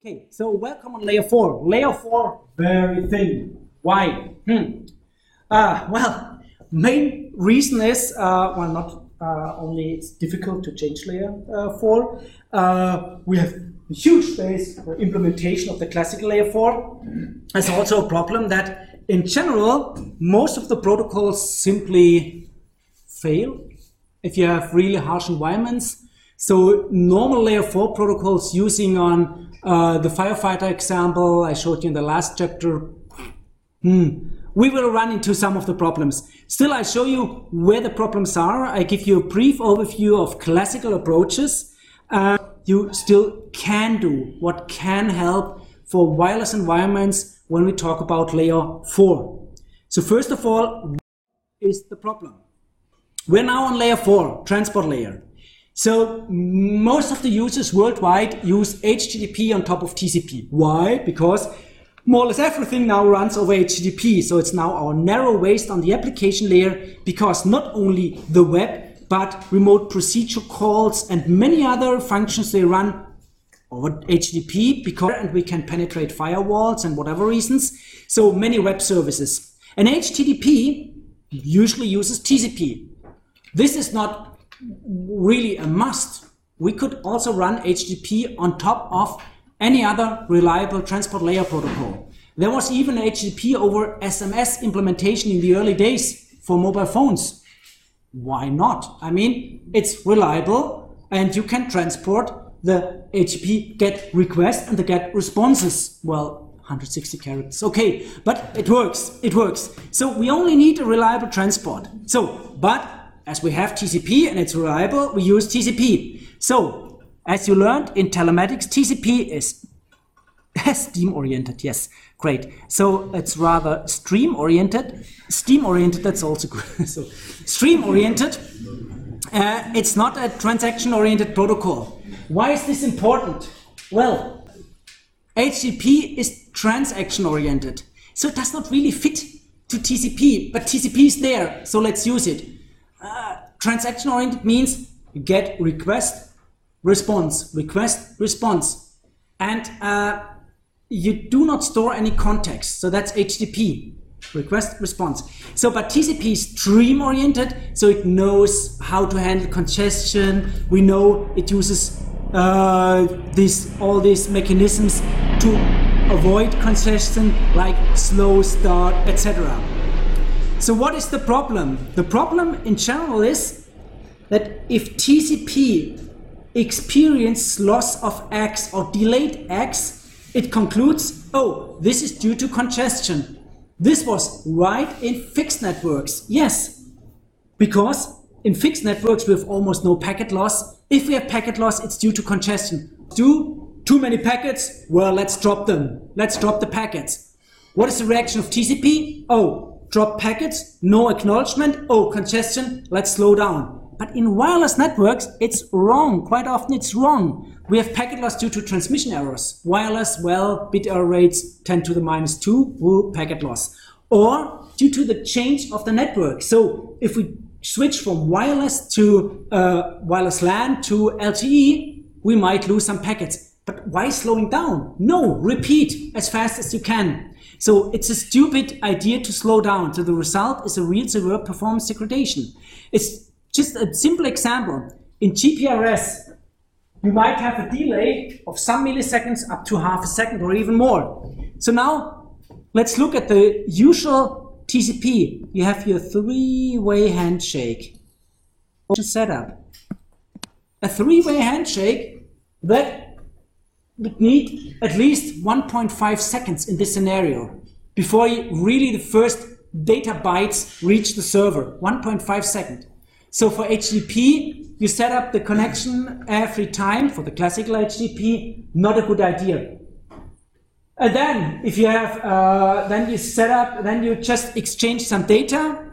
Okay, 0.00 0.26
so 0.30 0.50
welcome 0.50 0.94
on 0.94 1.04
layer 1.04 1.24
4. 1.24 1.68
Layer 1.68 1.92
4, 1.92 2.40
very 2.56 3.08
thin. 3.08 3.66
Why? 3.82 4.30
Hmm. 4.46 4.86
Uh, 5.50 5.88
well, 5.90 6.40
main 6.70 7.32
reason 7.36 7.80
is, 7.80 8.14
uh, 8.16 8.54
well, 8.56 8.72
not 8.72 9.02
uh, 9.20 9.56
only 9.58 9.94
it's 9.94 10.10
difficult 10.12 10.62
to 10.62 10.74
change 10.76 11.04
layer 11.08 11.34
uh, 11.52 11.76
4, 11.78 12.22
uh, 12.52 13.16
we 13.24 13.38
have 13.38 13.52
a 13.52 13.92
huge 13.92 14.24
space 14.34 14.78
for 14.84 14.96
implementation 14.98 15.68
of 15.68 15.80
the 15.80 15.86
classical 15.88 16.28
layer 16.28 16.48
4. 16.52 17.00
There's 17.52 17.68
also 17.68 18.06
a 18.06 18.08
problem 18.08 18.46
that 18.50 19.00
in 19.08 19.26
general, 19.26 19.98
most 20.20 20.56
of 20.56 20.68
the 20.68 20.76
protocols 20.76 21.58
simply 21.58 22.48
fail 23.08 23.60
if 24.22 24.38
you 24.38 24.46
have 24.46 24.72
really 24.72 25.00
harsh 25.00 25.28
environments. 25.28 26.04
So 26.40 26.86
normal 26.92 27.42
layer 27.42 27.64
4 27.64 27.94
protocols 27.94 28.54
using 28.54 28.96
on 28.96 29.50
uh, 29.64 29.98
the 29.98 30.08
firefighter 30.08 30.70
example 30.70 31.42
I 31.42 31.52
showed 31.52 31.82
you 31.82 31.88
in 31.88 31.94
the 31.94 32.02
last 32.02 32.38
chapter, 32.38 32.78
hmm, 33.82 34.28
we 34.54 34.70
will 34.70 34.88
run 34.92 35.10
into 35.10 35.34
some 35.34 35.56
of 35.56 35.66
the 35.66 35.74
problems. 35.74 36.30
Still, 36.46 36.72
I 36.72 36.82
show 36.82 37.06
you 37.06 37.48
where 37.50 37.80
the 37.80 37.90
problems 37.90 38.36
are. 38.36 38.66
I 38.66 38.84
give 38.84 39.04
you 39.04 39.18
a 39.18 39.24
brief 39.24 39.58
overview 39.58 40.16
of 40.16 40.38
classical 40.38 40.94
approaches. 40.94 41.74
Uh, 42.08 42.38
you 42.66 42.88
still 42.92 43.42
can 43.52 44.00
do 44.00 44.36
what 44.38 44.68
can 44.68 45.10
help 45.10 45.66
for 45.86 46.14
wireless 46.14 46.54
environments 46.54 47.40
when 47.48 47.66
we 47.66 47.72
talk 47.72 48.00
about 48.00 48.32
layer 48.32 48.62
4. 48.94 49.48
So 49.88 50.02
first 50.02 50.30
of 50.30 50.46
all, 50.46 50.96
is 51.60 51.82
the 51.90 51.96
problem? 51.96 52.36
We're 53.26 53.42
now 53.42 53.64
on 53.64 53.76
layer 53.76 53.96
4, 53.96 54.44
transport 54.44 54.86
layer. 54.86 55.24
So 55.78 56.26
most 56.28 57.12
of 57.12 57.22
the 57.22 57.28
users 57.28 57.72
worldwide 57.72 58.42
use 58.42 58.80
HTTP 58.82 59.54
on 59.54 59.62
top 59.62 59.84
of 59.84 59.94
TCP. 59.94 60.48
Why? 60.50 60.98
Because 60.98 61.46
more 62.04 62.24
or 62.24 62.26
less 62.26 62.40
everything 62.40 62.88
now 62.88 63.06
runs 63.06 63.36
over 63.36 63.52
HTTP. 63.52 64.24
So 64.24 64.38
it's 64.38 64.52
now 64.52 64.72
our 64.72 64.92
narrow 64.92 65.38
waist 65.38 65.70
on 65.70 65.80
the 65.80 65.92
application 65.92 66.48
layer 66.48 66.96
because 67.04 67.46
not 67.46 67.72
only 67.76 68.20
the 68.28 68.42
web, 68.42 69.06
but 69.08 69.44
remote 69.52 69.88
procedure 69.88 70.40
calls 70.40 71.08
and 71.10 71.28
many 71.28 71.62
other 71.62 72.00
functions 72.00 72.50
they 72.50 72.64
run 72.64 73.06
over 73.70 73.90
HTTP 74.08 74.84
because 74.84 75.12
and 75.18 75.32
we 75.32 75.44
can 75.44 75.62
penetrate 75.62 76.10
firewalls 76.10 76.84
and 76.84 76.96
whatever 76.96 77.24
reasons. 77.24 77.80
So 78.08 78.32
many 78.32 78.58
web 78.58 78.82
services. 78.82 79.54
And 79.76 79.86
HTTP 79.86 80.92
usually 81.30 81.86
uses 81.86 82.18
TCP. 82.18 82.88
This 83.54 83.76
is 83.76 83.94
not 83.94 84.27
really 84.86 85.56
a 85.56 85.66
must. 85.66 86.26
We 86.58 86.72
could 86.72 87.00
also 87.04 87.32
run 87.32 87.62
HTTP 87.62 88.34
on 88.38 88.58
top 88.58 88.88
of 88.90 89.22
any 89.60 89.84
other 89.84 90.26
reliable 90.28 90.82
transport 90.82 91.22
layer 91.22 91.44
protocol. 91.44 92.10
There 92.36 92.50
was 92.50 92.70
even 92.70 92.96
HTTP 92.96 93.54
over 93.54 93.98
SMS 94.00 94.62
implementation 94.62 95.30
in 95.30 95.40
the 95.40 95.56
early 95.56 95.74
days 95.74 96.36
for 96.42 96.56
mobile 96.56 96.86
phones. 96.86 97.42
Why 98.12 98.48
not? 98.48 98.98
I 99.02 99.10
mean, 99.10 99.70
it's 99.74 100.06
reliable 100.06 100.96
and 101.10 101.34
you 101.34 101.42
can 101.42 101.70
transport 101.70 102.32
the 102.62 103.04
HTTP 103.14 103.78
GET 103.78 104.10
request 104.12 104.68
and 104.68 104.76
the 104.76 104.82
GET 104.82 105.14
responses. 105.14 106.00
Well, 106.02 106.48
160 106.58 107.18
characters. 107.18 107.62
Okay, 107.62 108.06
but 108.24 108.54
it 108.56 108.68
works. 108.68 109.18
It 109.22 109.34
works. 109.34 109.74
So 109.90 110.16
we 110.16 110.30
only 110.30 110.54
need 110.54 110.78
a 110.80 110.84
reliable 110.84 111.28
transport. 111.28 111.88
So, 112.06 112.54
but 112.60 112.97
as 113.28 113.42
we 113.42 113.50
have 113.50 113.72
TCP 113.72 114.26
and 114.30 114.38
it's 114.38 114.54
reliable, 114.54 115.12
we 115.12 115.22
use 115.22 115.46
TCP. 115.46 116.26
So, 116.38 117.02
as 117.26 117.46
you 117.46 117.54
learned 117.54 117.92
in 117.94 118.08
telematics, 118.08 118.66
TCP 118.66 119.28
is 119.28 119.66
steam 120.74 121.12
oriented. 121.12 121.62
Yes, 121.62 121.90
great. 122.16 122.50
So 122.68 123.14
it's 123.14 123.36
rather 123.36 123.82
stream 123.86 124.34
oriented. 124.34 125.04
Steam 125.28 125.66
oriented, 125.66 126.02
that's 126.02 126.22
also 126.22 126.48
good. 126.48 126.64
so, 126.88 127.04
stream 127.44 127.84
oriented. 127.84 128.38
Uh, 129.30 129.62
it's 129.74 129.94
not 129.94 130.16
a 130.16 130.30
transaction 130.38 130.94
oriented 130.94 131.34
protocol. 131.34 132.00
Why 132.28 132.52
is 132.52 132.66
this 132.66 132.82
important? 132.82 133.50
Well, 133.92 134.48
HTTP 135.36 136.16
is 136.16 136.48
transaction 136.54 137.26
oriented. 137.26 137.82
So 138.14 138.28
it 138.28 138.34
does 138.34 138.54
not 138.54 138.70
really 138.70 138.90
fit 138.90 139.22
to 139.68 139.76
TCP, 139.76 140.50
but 140.50 140.62
TCP 140.62 141.06
is 141.06 141.20
there, 141.20 141.66
so 141.66 141.78
let's 141.78 142.06
use 142.06 142.26
it. 142.26 142.57
Transaction 143.60 144.10
oriented 144.10 144.44
means 144.44 144.90
you 145.12 145.20
get 145.20 145.60
request, 145.60 146.30
response, 146.82 147.52
request, 147.54 148.18
response. 148.20 148.96
And 149.40 149.70
uh, 149.80 150.24
you 150.88 151.28
do 151.28 151.44
not 151.44 151.64
store 151.64 151.92
any 151.92 152.10
context. 152.10 152.80
So 152.80 152.90
that's 152.90 153.12
HTTP, 153.12 153.94
request, 154.34 154.80
response. 154.80 155.22
So, 155.54 155.70
but 155.70 155.86
TCP 155.86 156.32
is 156.32 156.50
stream 156.50 157.02
oriented, 157.02 157.54
so 157.74 157.88
it 157.88 158.06
knows 158.06 158.78
how 158.80 159.06
to 159.06 159.18
handle 159.18 159.48
congestion. 159.48 160.52
We 160.70 160.80
know 160.80 161.30
it 161.36 161.50
uses 161.50 162.02
uh, 162.32 163.06
this, 163.32 163.76
all 163.80 164.00
these 164.00 164.28
mechanisms 164.28 165.00
to 165.40 166.12
avoid 166.12 166.52
congestion, 166.60 167.34
like 167.54 167.76
slow 167.96 168.42
start, 168.42 168.94
etc. 169.08 169.46
So 170.60 170.74
what 170.74 170.94
is 170.94 171.08
the 171.08 171.20
problem? 171.20 171.78
The 171.94 172.02
problem 172.02 172.54
in 172.64 172.76
general 172.76 173.22
is 173.22 173.68
that 174.28 174.60
if 174.68 174.96
TCP 174.96 176.04
experiences 176.54 177.60
loss 177.60 178.02
of 178.02 178.28
ACKs 178.30 178.74
or 178.74 178.90
delayed 178.92 179.48
ACKs, 179.48 180.34
it 180.34 180.50
concludes, 180.52 181.28
oh, 181.32 181.78
this 181.80 182.02
is 182.02 182.18
due 182.18 182.34
to 182.34 182.48
congestion. 182.48 183.38
This 183.78 184.04
was 184.04 184.44
right 184.46 184.90
in 185.02 185.22
fixed 185.22 185.62
networks. 185.62 186.26
Yes, 186.28 186.84
because 187.56 188.14
in 188.42 188.54
fixed 188.54 188.84
networks 188.84 189.28
we 189.28 189.34
have 189.34 189.48
almost 189.48 189.84
no 189.84 189.96
packet 189.96 190.32
loss. 190.32 190.80
If 190.90 191.06
we 191.06 191.14
have 191.14 191.28
packet 191.28 191.58
loss, 191.58 191.82
it's 191.84 191.96
due 191.96 192.12
to 192.12 192.22
congestion. 192.22 192.90
Do 193.14 193.80
too 193.84 194.00
many 194.00 194.18
packets? 194.18 194.84
Well, 194.90 195.12
let's 195.12 195.40
drop 195.40 195.66
them. 195.66 196.10
Let's 196.16 196.36
drop 196.36 196.60
the 196.60 196.66
packets. 196.66 197.36
What 197.74 197.88
is 197.88 198.00
the 198.00 198.06
reaction 198.06 198.40
of 198.40 198.46
TCP? 198.46 199.26
Oh, 199.30 199.77
drop 199.90 200.20
packets, 200.20 200.78
no 200.82 201.08
acknowledgement, 201.08 201.86
oh, 201.88 202.10
congestion, 202.10 202.86
let's 202.90 203.12
slow 203.12 203.34
down. 203.34 203.78
But 203.98 204.14
in 204.14 204.36
wireless 204.36 204.78
networks, 204.78 205.26
it's 205.40 205.64
wrong. 205.72 206.24
Quite 206.24 206.46
often 206.46 206.74
it's 206.74 206.94
wrong. 206.94 207.56
We 207.68 207.78
have 207.78 207.92
packet 207.92 208.20
loss 208.20 208.36
due 208.36 208.48
to 208.50 208.62
transmission 208.62 209.12
errors. 209.12 209.60
Wireless, 209.64 210.20
well, 210.22 210.68
bit 210.70 210.86
error 210.86 211.04
rates 211.04 211.58
10 211.64 211.82
to 211.82 211.94
the 211.94 212.00
minus 212.00 212.38
2, 212.38 212.76
woo, 212.78 213.12
packet 213.12 213.42
loss. 213.42 213.76
Or 214.10 214.66
due 214.76 214.90
to 214.90 215.04
the 215.04 215.22
change 215.24 215.70
of 215.72 215.84
the 215.84 215.92
network. 215.92 216.42
So 216.42 216.96
if 217.00 217.16
we 217.16 217.36
switch 217.60 217.98
from 217.98 218.28
wireless 218.28 218.88
to 218.94 219.46
uh, 219.50 219.98
wireless 220.02 220.42
LAN 220.42 220.80
to 220.82 221.18
LTE, 221.20 222.04
we 222.22 222.36
might 222.36 222.68
lose 222.68 222.86
some 222.86 223.00
packets. 223.00 223.54
But 223.66 223.86
why 223.88 224.08
slowing 224.08 224.48
down? 224.48 224.94
No, 224.98 225.34
repeat 225.34 226.14
as 226.14 226.28
fast 226.28 226.58
as 226.58 226.72
you 226.72 226.80
can. 226.80 227.34
So 227.58 227.90
it's 227.92 228.10
a 228.10 228.14
stupid 228.14 228.78
idea 228.82 229.20
to 229.20 229.32
slow 229.32 229.60
down. 229.60 229.94
So 229.94 230.02
the 230.02 230.14
result 230.14 230.66
is 230.66 230.78
a 230.78 230.82
real 230.82 231.08
severe 231.08 231.38
performance 231.38 231.88
degradation. 231.88 232.52
It's 232.92 233.30
just 233.52 233.76
a 233.76 233.92
simple 233.94 234.26
example. 234.26 234.88
In 235.20 235.32
GPRS, 235.32 236.34
you 237.02 237.12
might 237.12 237.38
have 237.38 237.58
a 237.66 237.70
delay 237.70 238.42
of 238.46 238.58
some 238.58 238.84
milliseconds 238.86 239.48
up 239.50 239.64
to 239.66 239.76
half 239.76 240.04
a 240.04 240.06
second 240.06 240.42
or 240.42 240.54
even 240.54 240.76
more. 240.76 241.34
So 241.58 241.72
now 241.72 242.36
let's 242.74 242.98
look 242.98 243.14
at 243.14 243.28
the 243.28 243.64
usual 243.66 244.62
TCP. 244.66 245.48
You 245.52 245.64
have 245.64 245.86
your 245.86 245.98
three-way 245.98 247.08
handshake 247.08 247.96
setup. 248.96 249.60
A 250.82 250.88
three-way 250.88 251.38
handshake 251.38 252.22
that 252.62 253.07
would 253.98 254.20
need 254.20 254.76
at 254.82 254.96
least 254.96 255.44
1.5 255.44 256.18
seconds 256.18 256.68
in 256.68 256.76
this 256.76 256.94
scenario 256.94 257.60
before 257.94 258.28
really 258.28 258.92
the 258.92 258.98
first 258.98 259.46
data 259.84 260.14
bytes 260.24 260.86
reach 260.86 261.14
the 261.14 261.22
server. 261.22 261.78
1.5 261.82 262.44
second. 262.44 262.86
So 263.30 263.50
for 263.50 263.66
HTTP, 263.66 264.76
you 264.78 264.88
set 264.88 265.12
up 265.12 265.32
the 265.32 265.40
connection 265.40 266.24
every 266.28 266.66
time. 266.66 267.10
For 267.10 267.22
the 267.22 267.30
classical 267.30 267.74
HTTP, 267.74 268.66
not 268.74 268.98
a 268.98 269.02
good 269.02 269.20
idea. 269.20 269.78
And 270.96 271.14
then, 271.14 271.60
if 271.64 271.78
you 271.78 271.86
have, 271.86 272.24
uh, 272.24 272.88
then 272.88 273.10
you 273.10 273.18
set 273.18 273.50
up, 273.50 273.84
then 273.84 274.02
you 274.02 274.16
just 274.16 274.56
exchange 274.56 275.02
some 275.02 275.24
data, 275.24 275.84